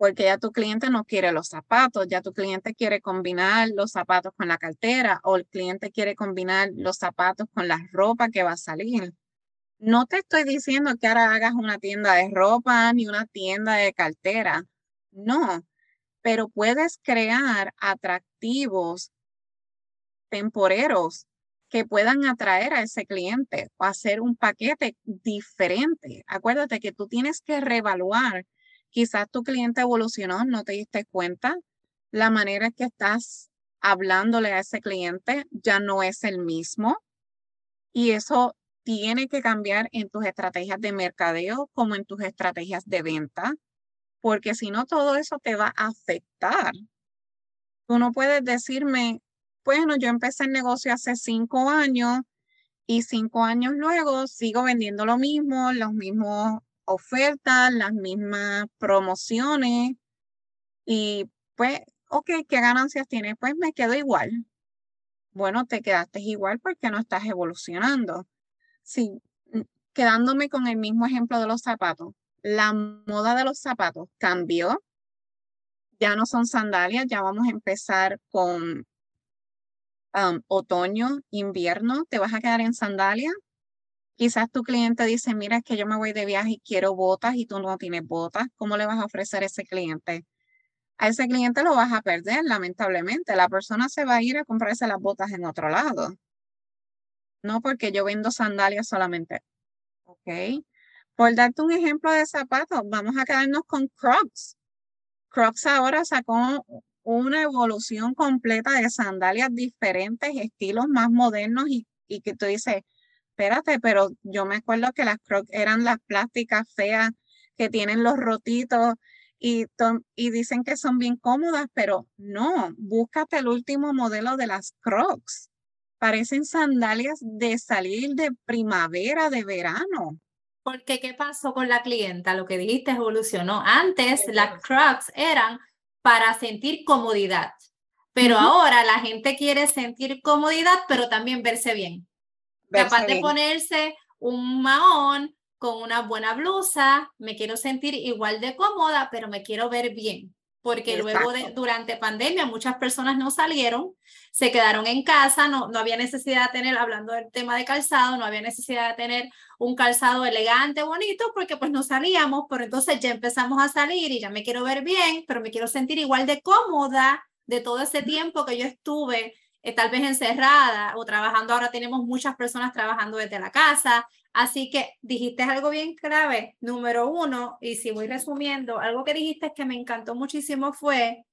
porque 0.00 0.22
ya 0.24 0.38
tu 0.38 0.50
cliente 0.50 0.88
no 0.88 1.04
quiere 1.04 1.30
los 1.30 1.48
zapatos, 1.48 2.06
ya 2.08 2.22
tu 2.22 2.32
cliente 2.32 2.74
quiere 2.74 3.02
combinar 3.02 3.68
los 3.74 3.90
zapatos 3.90 4.32
con 4.34 4.48
la 4.48 4.56
cartera 4.56 5.20
o 5.24 5.36
el 5.36 5.44
cliente 5.44 5.90
quiere 5.90 6.14
combinar 6.14 6.70
los 6.74 6.96
zapatos 6.96 7.46
con 7.52 7.68
la 7.68 7.86
ropa 7.92 8.30
que 8.30 8.42
va 8.42 8.52
a 8.52 8.56
salir. 8.56 9.12
No 9.78 10.06
te 10.06 10.20
estoy 10.20 10.44
diciendo 10.44 10.94
que 10.98 11.06
ahora 11.06 11.34
hagas 11.34 11.52
una 11.52 11.76
tienda 11.76 12.14
de 12.14 12.30
ropa 12.32 12.90
ni 12.94 13.08
una 13.08 13.26
tienda 13.26 13.74
de 13.74 13.92
cartera. 13.92 14.64
No, 15.10 15.62
pero 16.22 16.48
puedes 16.48 16.98
crear 17.02 17.74
atractivos 17.78 19.12
temporeros 20.30 21.26
que 21.68 21.84
puedan 21.84 22.24
atraer 22.24 22.72
a 22.72 22.80
ese 22.80 23.04
cliente 23.04 23.68
o 23.76 23.84
hacer 23.84 24.22
un 24.22 24.34
paquete 24.34 24.96
diferente. 25.04 26.24
Acuérdate 26.26 26.80
que 26.80 26.92
tú 26.92 27.06
tienes 27.06 27.42
que 27.42 27.60
reevaluar. 27.60 28.46
Quizás 28.90 29.30
tu 29.30 29.42
cliente 29.42 29.80
evolucionó, 29.82 30.44
no 30.44 30.64
te 30.64 30.72
diste 30.72 31.04
cuenta. 31.06 31.56
La 32.10 32.30
manera 32.30 32.70
que 32.70 32.84
estás 32.84 33.50
hablándole 33.80 34.52
a 34.52 34.60
ese 34.60 34.80
cliente 34.80 35.44
ya 35.50 35.80
no 35.80 36.02
es 36.02 36.24
el 36.24 36.38
mismo. 36.38 36.98
Y 37.92 38.10
eso 38.10 38.56
tiene 38.82 39.28
que 39.28 39.42
cambiar 39.42 39.88
en 39.92 40.08
tus 40.08 40.24
estrategias 40.26 40.80
de 40.80 40.92
mercadeo 40.92 41.70
como 41.74 41.94
en 41.94 42.04
tus 42.04 42.20
estrategias 42.22 42.84
de 42.86 43.02
venta, 43.02 43.54
porque 44.20 44.54
si 44.54 44.70
no, 44.70 44.84
todo 44.86 45.16
eso 45.16 45.38
te 45.42 45.56
va 45.56 45.72
a 45.76 45.88
afectar. 45.88 46.72
Tú 47.86 47.98
no 47.98 48.12
puedes 48.12 48.44
decirme, 48.44 49.20
bueno, 49.64 49.96
yo 49.96 50.08
empecé 50.08 50.44
el 50.44 50.52
negocio 50.52 50.92
hace 50.92 51.16
cinco 51.16 51.68
años 51.70 52.20
y 52.86 53.02
cinco 53.02 53.44
años 53.44 53.74
luego 53.76 54.26
sigo 54.26 54.64
vendiendo 54.64 55.06
lo 55.06 55.18
mismo, 55.18 55.72
las 55.72 55.92
mismas 55.92 56.60
ofertas, 56.90 57.72
las 57.72 57.92
mismas 57.92 58.66
promociones 58.78 59.92
y 60.84 61.30
pues, 61.54 61.80
ok, 62.08 62.30
¿qué 62.48 62.60
ganancias 62.60 63.06
tienes? 63.06 63.34
Pues 63.38 63.54
me 63.56 63.72
quedo 63.72 63.94
igual. 63.94 64.44
Bueno, 65.32 65.66
te 65.66 65.82
quedaste 65.82 66.20
igual 66.20 66.58
porque 66.58 66.90
no 66.90 66.98
estás 66.98 67.24
evolucionando. 67.24 68.26
Sí, 68.82 69.22
quedándome 69.92 70.48
con 70.48 70.66
el 70.66 70.76
mismo 70.76 71.06
ejemplo 71.06 71.38
de 71.38 71.46
los 71.46 71.62
zapatos. 71.62 72.14
La 72.42 72.72
moda 72.72 73.34
de 73.34 73.44
los 73.44 73.60
zapatos 73.60 74.08
cambió. 74.18 74.82
Ya 76.00 76.16
no 76.16 76.26
son 76.26 76.46
sandalias, 76.46 77.04
ya 77.06 77.20
vamos 77.20 77.46
a 77.46 77.50
empezar 77.50 78.18
con 78.30 78.86
otoño, 80.48 81.20
invierno, 81.30 82.04
te 82.08 82.18
vas 82.18 82.34
a 82.34 82.40
quedar 82.40 82.60
en 82.60 82.74
sandalia. 82.74 83.30
Quizás 84.20 84.50
tu 84.52 84.62
cliente 84.62 85.06
dice, 85.06 85.34
mira, 85.34 85.56
es 85.56 85.62
que 85.64 85.78
yo 85.78 85.86
me 85.86 85.96
voy 85.96 86.12
de 86.12 86.26
viaje 86.26 86.50
y 86.50 86.60
quiero 86.60 86.94
botas 86.94 87.36
y 87.36 87.46
tú 87.46 87.58
no 87.58 87.78
tienes 87.78 88.06
botas. 88.06 88.48
¿Cómo 88.56 88.76
le 88.76 88.84
vas 88.84 88.98
a 88.98 89.06
ofrecer 89.06 89.42
a 89.42 89.46
ese 89.46 89.64
cliente? 89.64 90.26
A 90.98 91.08
ese 91.08 91.26
cliente 91.26 91.62
lo 91.62 91.74
vas 91.74 91.90
a 91.90 92.02
perder, 92.02 92.44
lamentablemente. 92.44 93.34
La 93.34 93.48
persona 93.48 93.88
se 93.88 94.04
va 94.04 94.16
a 94.16 94.22
ir 94.22 94.36
a 94.36 94.44
comprarse 94.44 94.86
las 94.86 94.98
botas 94.98 95.32
en 95.32 95.46
otro 95.46 95.70
lado. 95.70 96.12
No 97.42 97.62
porque 97.62 97.92
yo 97.92 98.04
vendo 98.04 98.30
sandalias 98.30 98.88
solamente. 98.88 99.40
¿Ok? 100.04 100.28
Por 101.14 101.34
darte 101.34 101.62
un 101.62 101.72
ejemplo 101.72 102.12
de 102.12 102.26
zapatos, 102.26 102.82
vamos 102.84 103.16
a 103.16 103.24
quedarnos 103.24 103.62
con 103.66 103.88
Crocs. 103.88 104.58
Crocs 105.30 105.64
ahora 105.64 106.04
sacó 106.04 106.66
una 107.04 107.40
evolución 107.40 108.12
completa 108.12 108.72
de 108.82 108.90
sandalias 108.90 109.48
diferentes, 109.50 110.32
estilos 110.34 110.88
más 110.88 111.08
modernos 111.10 111.64
y, 111.68 111.86
que 112.20 112.34
tú 112.34 112.44
dices, 112.44 112.82
espérate, 113.40 113.80
pero 113.80 114.10
yo 114.22 114.44
me 114.44 114.56
acuerdo 114.56 114.92
que 114.92 115.04
las 115.04 115.16
Crocs 115.24 115.48
eran 115.50 115.82
las 115.82 115.98
plásticas 116.06 116.68
feas 116.74 117.10
que 117.56 117.70
tienen 117.70 118.02
los 118.02 118.16
rotitos 118.18 118.94
y, 119.38 119.64
y 120.14 120.30
dicen 120.30 120.62
que 120.62 120.76
son 120.76 120.98
bien 120.98 121.16
cómodas, 121.16 121.66
pero 121.72 122.06
no, 122.18 122.74
búscate 122.76 123.38
el 123.38 123.48
último 123.48 123.94
modelo 123.94 124.36
de 124.36 124.46
las 124.46 124.74
Crocs. 124.80 125.48
Parecen 125.98 126.44
sandalias 126.44 127.18
de 127.22 127.58
salir 127.58 128.10
de 128.14 128.30
primavera, 128.44 129.30
de 129.30 129.44
verano. 129.44 130.18
Porque, 130.62 131.00
¿qué 131.00 131.14
pasó 131.14 131.54
con 131.54 131.68
la 131.68 131.82
clienta? 131.82 132.34
Lo 132.34 132.46
que 132.46 132.58
dijiste 132.58 132.90
evolucionó. 132.90 133.62
Antes 133.64 134.22
las 134.28 134.60
Crocs 134.62 135.10
eran 135.14 135.58
para 136.02 136.38
sentir 136.38 136.84
comodidad. 136.84 137.52
Pero 138.12 138.36
ahora 138.38 138.84
la 138.84 138.98
gente 138.98 139.36
quiere 139.36 139.66
sentir 139.66 140.20
comodidad, 140.20 140.78
pero 140.88 141.08
también 141.08 141.42
verse 141.42 141.72
bien. 141.72 142.09
Capaz 142.70 143.06
de 143.06 143.20
ponerse 143.20 143.94
un 144.18 144.62
mahón 144.62 145.34
con 145.58 145.82
una 145.82 146.02
buena 146.02 146.34
blusa, 146.34 147.12
me 147.18 147.36
quiero 147.36 147.56
sentir 147.56 147.94
igual 147.94 148.40
de 148.40 148.56
cómoda, 148.56 149.08
pero 149.10 149.28
me 149.28 149.42
quiero 149.42 149.68
ver 149.68 149.94
bien. 149.94 150.34
Porque 150.62 150.98
luego 150.98 151.32
de, 151.32 151.52
durante 151.54 151.96
pandemia 151.96 152.44
muchas 152.44 152.76
personas 152.76 153.16
no 153.16 153.30
salieron, 153.30 153.94
se 154.30 154.50
quedaron 154.50 154.86
en 154.86 155.02
casa, 155.02 155.48
no, 155.48 155.68
no 155.68 155.78
había 155.78 155.96
necesidad 155.96 156.46
de 156.46 156.58
tener, 156.58 156.76
hablando 156.76 157.14
del 157.14 157.30
tema 157.30 157.56
de 157.56 157.64
calzado, 157.64 158.18
no 158.18 158.26
había 158.26 158.42
necesidad 158.42 158.90
de 158.90 158.94
tener 159.02 159.28
un 159.58 159.74
calzado 159.74 160.26
elegante, 160.26 160.82
bonito, 160.82 161.32
porque 161.34 161.56
pues 161.56 161.70
no 161.70 161.82
salíamos, 161.82 162.44
pero 162.48 162.64
entonces 162.64 163.00
ya 163.00 163.10
empezamos 163.10 163.62
a 163.62 163.68
salir 163.68 164.12
y 164.12 164.20
ya 164.20 164.28
me 164.28 164.42
quiero 164.42 164.64
ver 164.64 164.82
bien, 164.82 165.24
pero 165.26 165.40
me 165.40 165.50
quiero 165.50 165.66
sentir 165.66 165.98
igual 165.98 166.26
de 166.26 166.42
cómoda 166.42 167.24
de 167.46 167.60
todo 167.60 167.80
ese 167.80 168.02
tiempo 168.02 168.44
que 168.44 168.56
yo 168.56 168.66
estuve 168.66 169.34
eh, 169.62 169.74
tal 169.74 169.90
vez 169.90 170.02
encerrada 170.02 170.94
o 170.96 171.04
trabajando, 171.04 171.54
ahora 171.54 171.70
tenemos 171.70 172.04
muchas 172.04 172.36
personas 172.36 172.72
trabajando 172.72 173.18
desde 173.18 173.38
la 173.38 173.50
casa, 173.50 174.06
Así 174.32 174.70
que 174.70 174.90
dijiste 175.02 175.42
algo 175.42 175.70
bien 175.70 175.94
clave, 175.96 176.56
número 176.60 177.08
uno, 177.08 177.58
y 177.60 177.76
si 177.76 177.90
voy 177.90 178.06
resumiendo, 178.06 178.78
algo 178.78 179.04
que 179.04 179.14
dijiste 179.14 179.52
que 179.54 179.64
me 179.64 179.74
encantó 179.74 180.14
muchísimo 180.14 180.72
fue, 180.72 181.24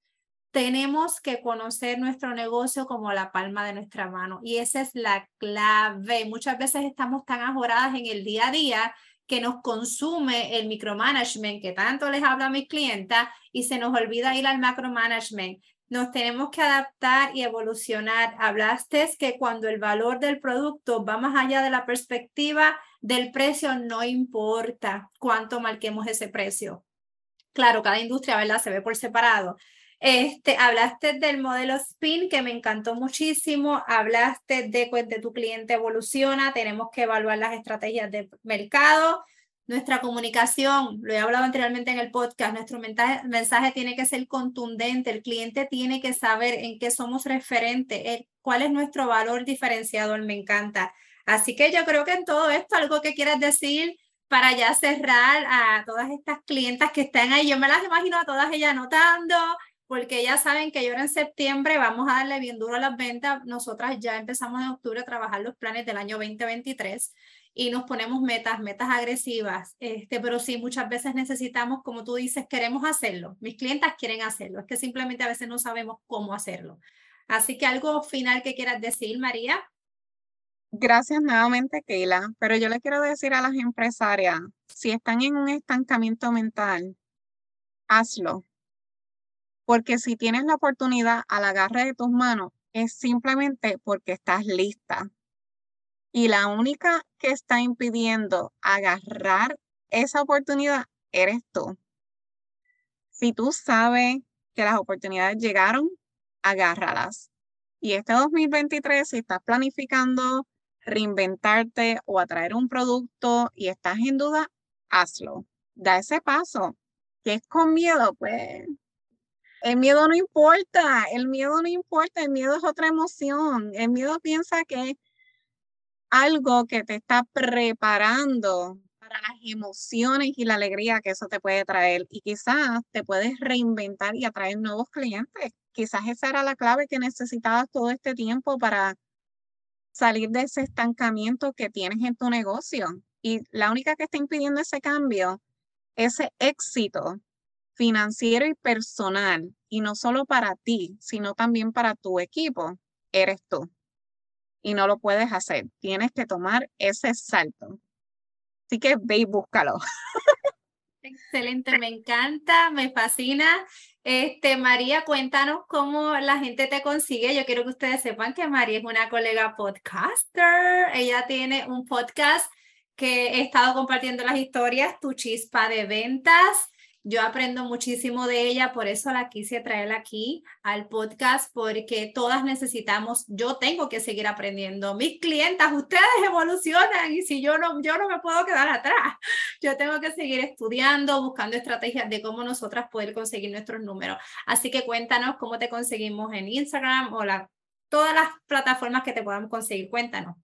tenemos 0.52 1.22
que 1.22 1.42
conocer 1.42 2.00
nuestro 2.00 2.34
negocio 2.34 2.88
como 2.88 3.12
la 3.13 3.32
palma 3.32 3.66
de 3.66 3.74
nuestra 3.74 4.10
mano. 4.10 4.40
Y 4.44 4.58
esa 4.58 4.82
es 4.82 4.92
la 4.96 5.30
clave. 5.38 6.26
Muchas 6.26 6.58
veces 6.58 6.86
estamos 6.86 7.26
tan 7.26 7.42
ajoradas 7.42 7.94
en 7.96 8.08
el 8.08 8.24
día 8.24 8.48
a 8.48 8.52
día 8.52 8.96
que 9.28 9.42
nos 9.42 9.62
consume 9.62 10.58
el 10.58 10.68
micromanagement 10.68 11.62
que 11.62 11.74
tanto 11.74 12.10
les 12.10 12.24
habla 12.24 12.48
a 12.48 12.50
mis 12.50 12.68
clientas 12.68 13.30
y 13.52 13.63
se 13.63 13.78
nos 13.78 13.94
olvida 13.96 14.36
ir 14.36 14.48
al 14.48 14.58
macromanagement 14.60 15.62
nos 15.89 16.12
tenemos 16.12 16.50
que 16.50 16.62
adaptar 16.62 17.36
y 17.36 17.43
evolucionar. 17.43 18.36
Hablaste 18.39 19.10
que 19.17 19.38
cuando 19.38 19.69
el 19.69 19.80
valor 19.80 20.19
del 20.19 20.39
producto 20.39 21.06
va 21.06 21.17
más 21.17 21.36
allá 21.36 21.62
de 21.62 21.69
la 21.69 21.86
perspectiva 21.86 22.80
del 23.02 23.32
precio, 23.32 23.76
no 23.80 24.04
importa 24.04 25.10
cuánto 25.19 25.60
marquemos 25.60 26.08
ese 26.08 26.28
precio. 26.28 26.84
Claro, 27.54 27.82
cada 27.82 28.00
industria, 28.00 28.38
¿verdad? 28.38 28.62
Se 28.62 28.69
ve 28.69 28.82
por 28.82 28.95
separado. 28.95 29.58
Este, 30.00 30.58
hablaste 30.58 31.13
del 31.13 31.41
modelo 31.41 31.76
SPIN 31.78 32.30
que 32.30 32.41
me 32.41 32.52
encantó 32.52 32.93
muchísimo. 32.93 33.84
Hablaste 33.88 34.69
de, 34.69 34.88
pues, 34.89 35.08
de 35.08 35.19
tu 35.19 35.34
cliente 35.34 35.73
evoluciona. 35.73 36.54
Tenemos 36.54 36.89
que 36.91 37.04
evaluar 37.04 37.38
las 37.38 37.54
estrategias 37.54 38.12
de 38.12 38.30
mercado 38.43 39.23
nuestra 39.67 39.99
comunicación, 39.99 40.99
lo 41.01 41.13
he 41.13 41.19
hablado 41.19 41.43
anteriormente 41.43 41.91
en 41.91 41.99
el 41.99 42.10
podcast, 42.10 42.53
nuestro 42.53 42.80
mensaje, 42.80 43.71
tiene 43.73 43.95
que 43.95 44.06
ser 44.06 44.25
contundente, 44.27 45.12
el 45.12 45.21
cliente 45.21 45.67
tiene 45.69 46.01
que 46.01 46.13
saber 46.13 46.56
en 46.56 46.80
qué 46.80 46.89
somos 46.89 47.25
referentes, 47.25 48.25
cuál 48.41 48.62
es 48.62 48.71
nuestro 48.71 49.08
valor 49.08 49.43
diferenciador, 49.43 50.23
me 50.23 50.36
encanta. 50.36 50.93
Así 51.25 51.56
que 51.56 51.71
yo 51.71 51.84
creo 51.84 52.06
que 52.06 52.13
en 52.13 52.23
todo 52.23 52.49
esto, 52.49 52.77
algo 52.77 53.01
que 53.01 53.13
quieras 53.13 53.39
decir 53.39 53.97
para 54.30 54.53
ya 54.56 54.73
cerrar 54.73 55.45
a 55.49 55.84
todas 55.86 56.10
estas 56.12 56.39
clientas 56.45 56.91
que 56.93 57.01
están 57.01 57.34
ahí, 57.34 57.49
yo 57.49 57.60
me 57.60 57.67
las 57.67 57.84
imagino 57.84 58.17
a 58.17 58.25
todas 58.25 58.51
ellas 58.53 58.71
anotando, 58.71 59.36
porque 59.88 60.23
ya 60.23 60.38
saben 60.38 60.71
que 60.71 60.88
ahora 60.88 61.01
en 61.01 61.10
septiembre 61.10 61.77
vamos 61.77 62.10
a 62.10 62.19
darle 62.19 62.39
bien 62.39 62.60
duro 62.60 62.75
a 62.75 62.80
las 62.80 62.97
ventas. 62.97 63.43
Nosotras 63.45 63.97
ya 63.99 64.17
empezamos 64.17 64.62
en 64.62 64.69
octubre 64.69 65.01
a 65.01 65.06
trabajar 65.06 65.41
los 65.41 65.56
planes 65.56 65.86
del 65.86 65.97
año 65.97 66.17
2023 66.17 67.13
y 67.58 67.72
nos 67.72 67.86
ponemos 67.86 68.22
metas, 68.22 68.60
metas 68.60 68.88
agresivas, 68.91 69.76
este, 69.80 70.20
pero 70.20 70.38
sí, 70.38 70.60
muchas 70.60 70.88
veces 70.89 71.15
necesitamos, 71.15 71.82
como 71.82 72.04
tú 72.04 72.13
dices, 72.13 72.46
queremos 72.48 72.86
hacerlo. 72.86 73.36
Mis 73.39 73.56
clientas 73.56 73.96
quieren 73.98 74.22
hacerlo, 74.22 74.60
es 74.60 74.67
que 74.67 74.78
simplemente 74.78 75.24
a 75.24 75.28
veces 75.28 75.48
no 75.48 75.58
sabemos 75.58 75.98
cómo 76.06 76.36
hacerlo. 76.36 76.80
Así 77.28 77.58
que 77.58 77.65
algo 77.65 78.04
final 78.04 78.43
que 78.43 78.54
quieras 78.54 78.80
decir, 78.80 79.17
María. 79.17 79.60
Gracias 80.70 81.20
nuevamente, 81.20 81.82
Keila, 81.82 82.30
pero 82.38 82.56
yo 82.58 82.70
le 82.70 82.80
quiero 82.80 83.02
decir 83.02 83.34
a 83.34 83.41
las 83.41 83.56
empresarias, 83.56 84.39
si 84.67 84.91
están 84.91 85.24
en 85.24 85.36
un 85.36 85.50
estancamiento 85.50 86.32
mental, 86.32 86.96
hazlo. 87.88 88.46
Porque 89.65 89.98
si 89.98 90.15
tienes 90.15 90.43
la 90.43 90.54
oportunidad 90.54 91.24
al 91.28 91.43
agarre 91.43 91.86
de 91.86 91.96
tus 91.96 92.10
manos, 92.10 92.52
es 92.72 92.93
simplemente 92.93 93.80
porque 93.84 94.12
estás 94.12 94.46
lista 94.46 95.10
y 96.12 96.28
la 96.30 96.48
única 96.48 97.06
que 97.17 97.32
está 97.32 97.62
impidiendo 97.62 98.53
agarrar 98.62 99.58
esa 99.89 100.21
oportunidad 100.21 100.86
eres 101.12 101.41
tú. 101.51 101.77
Si 103.12 103.34
tú 103.34 103.51
sabes 103.51 104.17
que 104.53 104.63
las 104.63 104.77
oportunidades 104.77 105.38
llegaron, 105.38 105.89
agárralas. 106.41 107.32
Y 107.80 107.93
este 107.93 108.13
2023, 108.13 109.08
si 109.08 109.17
estás 109.17 109.39
planificando 109.43 110.47
reinventarte 110.82 111.99
o 112.06 112.19
atraer 112.19 112.56
un 112.56 112.69
producto 112.69 113.51
y 113.53 113.67
estás 113.67 113.97
en 113.99 114.17
duda, 114.17 114.47
hazlo. 114.89 115.45
Da 115.75 115.97
ese 115.97 116.21
paso. 116.21 116.75
Que 117.23 117.36
es 117.36 117.47
con 117.47 117.73
miedo? 117.73 118.13
Pues 118.15 118.65
el 119.62 119.77
miedo 119.77 120.08
no 120.08 120.15
importa, 120.15 121.06
el 121.12 121.27
miedo 121.27 121.62
no 121.62 121.67
importa, 121.67 122.21
el 122.21 122.30
miedo 122.30 122.56
es 122.56 122.63
otra 122.63 122.88
emoción. 122.88 123.71
El 123.73 123.89
miedo 123.89 124.19
piensa 124.19 124.63
que 124.65 124.97
algo 126.10 126.65
que 126.65 126.84
te 126.84 126.96
está 126.96 127.24
preparando 127.34 128.80
para 129.00 129.22
las 129.22 129.38
emociones 129.43 130.32
y 130.36 130.46
la 130.46 130.56
alegría 130.56 131.02
que 131.02 131.12
eso 131.12 131.28
te 131.28 131.39
puede 131.39 131.65
traer. 131.65 132.08
Y 132.10 132.22
quizás 132.22 132.82
te 132.91 133.04
puedes 133.04 133.39
reinventar 133.39 134.15
y 134.15 134.26
atraer 134.26 134.60
nuevos 134.60 134.89
clientes. 134.89 135.52
Quizás 135.72 136.08
esa 136.08 136.30
era 136.30 136.43
la 136.43 136.56
clave 136.56 136.88
que 136.88 137.00
necesitabas 137.00 137.70
todo 137.72 137.89
este 137.91 138.13
tiempo 138.15 138.58
para 138.58 138.96
salir 139.91 140.30
de 140.30 140.41
ese 140.41 140.62
estancamiento 140.62 141.54
que 141.54 141.70
tienes 141.70 142.04
en 142.04 142.15
tu 142.15 142.30
negocio. 142.30 142.88
Y 143.22 143.41
la 143.52 143.72
única 143.72 143.96
que 143.96 144.04
está 144.04 144.17
impidiendo 144.17 144.62
ese 144.62 144.80
cambio, 144.82 145.41
ese 145.96 146.32
éxito 146.39 147.20
financiero 147.74 148.46
y 148.46 148.56
personal, 148.56 149.56
y 149.70 149.82
no 149.82 149.96
solo 149.96 150.26
para 150.26 150.56
ti, 150.56 150.98
sino 151.00 151.34
también 151.34 151.72
para 151.72 151.96
tu 151.96 152.20
equipo, 152.20 152.78
eres 153.12 153.41
tú. 153.48 153.70
Y 154.62 154.74
no 154.74 154.88
lo 154.88 154.98
puedes 154.98 155.32
hacer. 155.32 155.65
Tienes 155.80 156.12
que 156.12 156.26
tomar 156.26 156.70
ese 156.78 157.13
salto. 157.13 157.80
Así 158.65 158.80
que 158.80 158.96
ve 159.00 159.17
y 159.17 159.26
búscalo. 159.26 159.74
Excelente, 161.02 161.78
me 161.78 161.88
encanta, 161.88 162.70
me 162.72 162.91
fascina. 162.91 163.48
Este, 164.04 164.58
María, 164.58 165.06
cuéntanos 165.06 165.62
cómo 165.67 166.15
la 166.17 166.39
gente 166.39 166.67
te 166.67 166.82
consigue. 166.82 167.34
Yo 167.34 167.46
quiero 167.46 167.63
que 167.63 167.70
ustedes 167.70 168.02
sepan 168.02 168.34
que 168.34 168.48
María 168.48 168.80
es 168.80 168.84
una 168.84 169.10
colega 169.10 169.56
podcaster. 169.56 170.88
Ella 170.93 171.26
tiene 171.28 171.65
un 171.67 171.86
podcast 171.86 172.52
que 172.96 173.28
he 173.28 173.41
estado 173.41 173.74
compartiendo 173.74 174.24
las 174.26 174.38
historias, 174.38 175.00
Tu 175.00 175.13
Chispa 175.13 175.70
de 175.70 175.86
Ventas. 175.86 176.72
Yo 177.10 177.22
aprendo 177.22 177.63
muchísimo 177.63 178.28
de 178.28 178.41
ella, 178.41 178.74
por 178.74 178.86
eso 178.86 179.12
la 179.12 179.30
quise 179.30 179.62
traer 179.62 179.93
aquí 179.93 180.43
al 180.62 180.89
podcast, 180.89 181.50
porque 181.54 182.12
todas 182.13 182.43
necesitamos, 182.43 183.24
yo 183.30 183.56
tengo 183.56 183.88
que 183.88 184.02
seguir 184.02 184.28
aprendiendo. 184.28 184.93
Mis 184.93 185.22
clientas, 185.22 185.72
ustedes 185.72 186.04
evolucionan 186.26 187.13
y 187.13 187.22
si 187.22 187.41
yo 187.41 187.58
no, 187.58 187.82
yo 187.82 187.98
no 187.98 188.10
me 188.10 188.20
puedo 188.20 188.46
quedar 188.46 188.67
atrás. 188.67 188.93
Yo 189.62 189.78
tengo 189.78 190.00
que 190.02 190.12
seguir 190.12 190.41
estudiando, 190.41 191.24
buscando 191.24 191.56
estrategias 191.56 192.10
de 192.10 192.22
cómo 192.22 192.43
nosotras 192.43 192.89
poder 192.91 193.13
conseguir 193.13 193.52
nuestros 193.52 193.82
números. 193.82 194.17
Así 194.46 194.70
que 194.70 194.86
cuéntanos 194.86 195.38
cómo 195.38 195.58
te 195.58 195.70
conseguimos 195.70 196.34
en 196.34 196.48
Instagram 196.50 197.13
o 197.13 197.24
la, 197.24 197.50
todas 197.89 198.13
las 198.13 198.30
plataformas 198.48 199.04
que 199.04 199.13
te 199.13 199.24
podamos 199.24 199.50
conseguir. 199.50 199.89
Cuéntanos. 199.89 200.36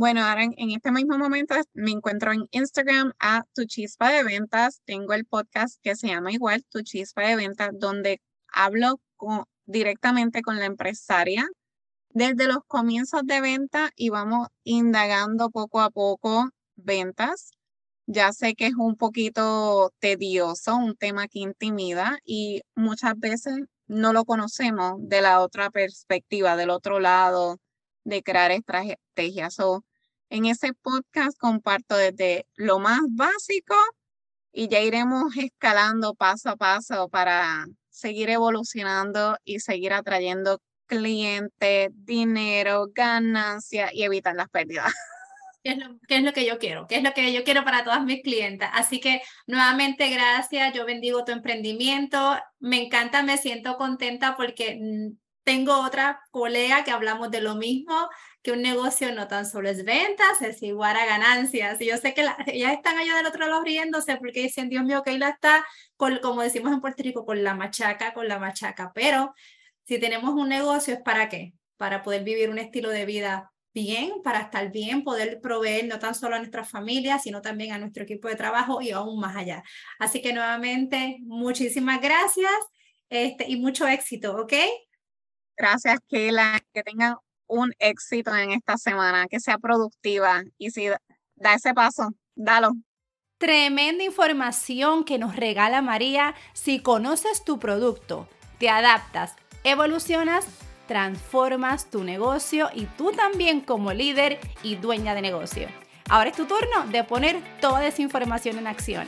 Bueno, 0.00 0.24
ahora 0.24 0.44
en, 0.44 0.70
este 0.70 0.92
mismo 0.92 1.18
momento 1.18 1.54
me 1.74 1.90
encuentro 1.90 2.32
en 2.32 2.48
Instagram 2.52 3.12
a 3.18 3.44
Tu 3.54 3.66
Chispa 3.66 4.10
de 4.10 4.24
Ventas. 4.24 4.80
Tengo 4.86 5.12
el 5.12 5.26
podcast 5.26 5.78
que 5.82 5.94
se 5.94 6.06
llama 6.08 6.32
igual 6.32 6.64
Tu 6.70 6.80
Chispa 6.80 7.28
de 7.28 7.36
Ventas, 7.36 7.68
donde 7.74 8.22
hablo 8.50 8.98
directamente 9.66 10.40
con 10.40 10.58
la 10.58 10.64
empresaria 10.64 11.46
desde 12.08 12.46
los 12.46 12.60
comienzos 12.66 13.20
de 13.26 13.42
venta 13.42 13.90
y 13.94 14.08
vamos 14.08 14.48
indagando 14.64 15.50
poco 15.50 15.82
a 15.82 15.90
poco 15.90 16.48
ventas. 16.76 17.50
Ya 18.06 18.32
sé 18.32 18.54
que 18.54 18.68
es 18.68 18.76
un 18.76 18.96
poquito 18.96 19.92
tedioso, 19.98 20.76
un 20.76 20.96
tema 20.96 21.28
que 21.28 21.40
intimida 21.40 22.18
y 22.24 22.62
muchas 22.74 23.18
veces 23.18 23.54
no 23.86 24.14
lo 24.14 24.24
conocemos 24.24 24.94
de 24.98 25.20
la 25.20 25.42
otra 25.42 25.68
perspectiva, 25.68 26.56
del 26.56 26.70
otro 26.70 27.00
lado 27.00 27.58
de 28.04 28.22
crear 28.22 28.50
estrategias. 28.50 29.58
En 30.32 30.46
ese 30.46 30.72
podcast 30.74 31.36
comparto 31.36 31.96
desde 31.96 32.46
lo 32.54 32.78
más 32.78 33.00
básico 33.10 33.74
y 34.52 34.68
ya 34.68 34.78
iremos 34.78 35.36
escalando 35.36 36.14
paso 36.14 36.50
a 36.50 36.56
paso 36.56 37.08
para 37.08 37.66
seguir 37.88 38.30
evolucionando 38.30 39.36
y 39.42 39.58
seguir 39.58 39.92
atrayendo 39.92 40.60
clientes, 40.86 41.90
dinero, 41.92 42.86
ganancia 42.94 43.90
y 43.92 44.04
evitar 44.04 44.36
las 44.36 44.48
pérdidas. 44.48 44.92
¿Qué 45.64 45.72
es, 45.72 45.78
lo, 45.78 45.98
es 46.08 46.22
lo 46.22 46.32
que 46.32 46.46
yo 46.46 46.58
quiero? 46.60 46.86
¿Qué 46.86 46.94
es 46.94 47.02
lo 47.02 47.12
que 47.12 47.32
yo 47.32 47.42
quiero 47.42 47.64
para 47.64 47.82
todas 47.82 48.04
mis 48.04 48.22
clientas? 48.22 48.70
Así 48.72 49.00
que 49.00 49.22
nuevamente 49.48 50.08
gracias, 50.10 50.72
yo 50.72 50.86
bendigo 50.86 51.24
tu 51.24 51.32
emprendimiento, 51.32 52.38
me 52.60 52.84
encanta, 52.84 53.24
me 53.24 53.36
siento 53.36 53.76
contenta 53.76 54.36
porque 54.36 54.78
mm, 54.80 55.18
tengo 55.42 55.80
otra 55.80 56.20
colega 56.30 56.84
que 56.84 56.92
hablamos 56.92 57.30
de 57.30 57.40
lo 57.40 57.56
mismo, 57.56 58.08
que 58.42 58.52
un 58.52 58.62
negocio 58.62 59.14
no 59.14 59.28
tan 59.28 59.46
solo 59.46 59.68
es 59.68 59.84
ventas, 59.84 60.40
es 60.40 60.62
igual 60.62 60.96
a 60.96 61.06
ganancias. 61.06 61.80
Y 61.80 61.86
yo 61.88 61.96
sé 61.98 62.14
que 62.14 62.22
ellas 62.46 62.72
están 62.72 62.96
allá 62.98 63.16
del 63.16 63.26
otro 63.26 63.46
lado 63.46 63.62
riéndose 63.62 64.16
porque 64.16 64.42
dicen, 64.42 64.68
Dios 64.68 64.84
mío, 64.84 65.02
que 65.02 65.18
la 65.18 65.30
está, 65.30 65.64
con, 65.96 66.18
como 66.20 66.42
decimos 66.42 66.72
en 66.72 66.80
Puerto 66.80 67.02
Rico, 67.02 67.26
con 67.26 67.42
la 67.42 67.54
machaca, 67.54 68.14
con 68.14 68.28
la 68.28 68.38
machaca. 68.38 68.92
Pero 68.94 69.34
si 69.84 69.98
tenemos 69.98 70.30
un 70.34 70.48
negocio, 70.48 70.94
¿es 70.94 71.00
para 71.02 71.28
qué? 71.28 71.52
Para 71.76 72.02
poder 72.02 72.24
vivir 72.24 72.48
un 72.50 72.58
estilo 72.58 72.90
de 72.90 73.04
vida 73.04 73.52
bien, 73.72 74.22
para 74.24 74.40
estar 74.40 74.70
bien, 74.72 75.04
poder 75.04 75.40
proveer 75.40 75.86
no 75.86 75.98
tan 75.98 76.14
solo 76.14 76.36
a 76.36 76.38
nuestras 76.38 76.68
familias, 76.68 77.22
sino 77.22 77.40
también 77.42 77.72
a 77.72 77.78
nuestro 77.78 78.04
equipo 78.04 78.28
de 78.28 78.36
trabajo 78.36 78.80
y 78.80 78.90
aún 78.90 79.20
más 79.20 79.36
allá. 79.36 79.62
Así 79.98 80.22
que 80.22 80.32
nuevamente, 80.32 81.18
muchísimas 81.20 82.00
gracias 82.00 82.50
este, 83.10 83.44
y 83.48 83.56
mucho 83.56 83.86
éxito, 83.86 84.34
¿ok? 84.34 84.54
Gracias, 85.56 85.98
Keila. 86.08 86.58
Que 86.72 86.82
tengan 86.82 87.16
un 87.50 87.72
éxito 87.78 88.34
en 88.34 88.52
esta 88.52 88.78
semana, 88.78 89.26
que 89.28 89.40
sea 89.40 89.58
productiva 89.58 90.42
y 90.56 90.70
si 90.70 90.86
da 91.36 91.54
ese 91.54 91.74
paso, 91.74 92.10
dalo. 92.34 92.72
Tremenda 93.38 94.04
información 94.04 95.04
que 95.04 95.18
nos 95.18 95.34
regala 95.34 95.82
María. 95.82 96.34
Si 96.52 96.80
conoces 96.80 97.44
tu 97.44 97.58
producto, 97.58 98.28
te 98.58 98.68
adaptas, 98.68 99.34
evolucionas, 99.64 100.46
transformas 100.86 101.90
tu 101.90 102.04
negocio 102.04 102.70
y 102.74 102.84
tú 102.84 103.12
también 103.12 103.60
como 103.60 103.92
líder 103.92 104.38
y 104.62 104.76
dueña 104.76 105.14
de 105.14 105.22
negocio. 105.22 105.68
Ahora 106.08 106.30
es 106.30 106.36
tu 106.36 106.44
turno 106.44 106.86
de 106.90 107.04
poner 107.04 107.40
toda 107.60 107.86
esa 107.86 108.02
información 108.02 108.58
en 108.58 108.66
acción. 108.66 109.06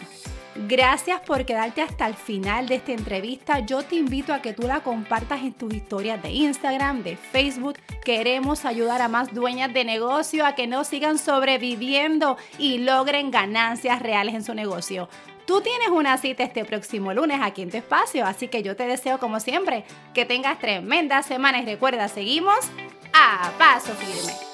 Gracias 0.55 1.21
por 1.21 1.47
quedarte 1.47 1.81
hasta 1.81 2.07
el 2.07 2.15
final 2.15 2.69
de 2.69 2.75
esta 2.75 2.93
entrevista. 2.93 3.61
Yo 3.61 3.83
te 3.83 3.97
invito 3.97 4.35
a 4.35 4.43
que 4.43 4.53
tú 4.53 4.67
la 4.67 4.81
compartas 4.81 5.41
en 5.43 5.55
tus 5.55 5.73
historias 5.73 6.23
de 6.23 6.31
Instagram, 6.31 7.03
de 7.03 7.17
Facebook. 7.17 7.79
Queremos 8.05 8.67
ayudar 8.67 9.01
a 9.01 9.09
más 9.09 9.33
dueñas 9.33 9.73
de 9.73 9.85
negocio 9.85 10.45
a 10.45 10.55
que 10.55 10.67
no 10.67 10.85
sigan 10.85 11.19
sobreviviendo 11.19 12.37
y 12.59 12.79
logren 12.79 13.31
ganancias 13.31 14.03
reales 14.03 14.35
en 14.35 14.45
su 14.45 14.55
negocio. 14.55 15.09
Tú 15.47 15.62
tienes 15.62 15.88
una 15.88 16.19
cita 16.19 16.45
este 16.45 16.65
próximo 16.67 17.15
lunes 17.15 17.41
aquí 17.43 17.62
en 17.62 17.71
tu 17.71 17.79
espacio, 17.79 18.27
así 18.27 18.49
que 18.49 18.62
yo 18.62 18.77
te 18.77 18.87
deseo 18.87 19.19
como 19.19 19.41
siempre 19.41 19.85
que 20.12 20.27
tengas 20.27 20.59
tremenda 20.59 21.23
semana 21.23 21.61
y 21.61 21.65
recuerda, 21.65 22.09
seguimos 22.09 22.59
a 23.15 23.51
paso 23.59 23.93
firme. 23.95 24.52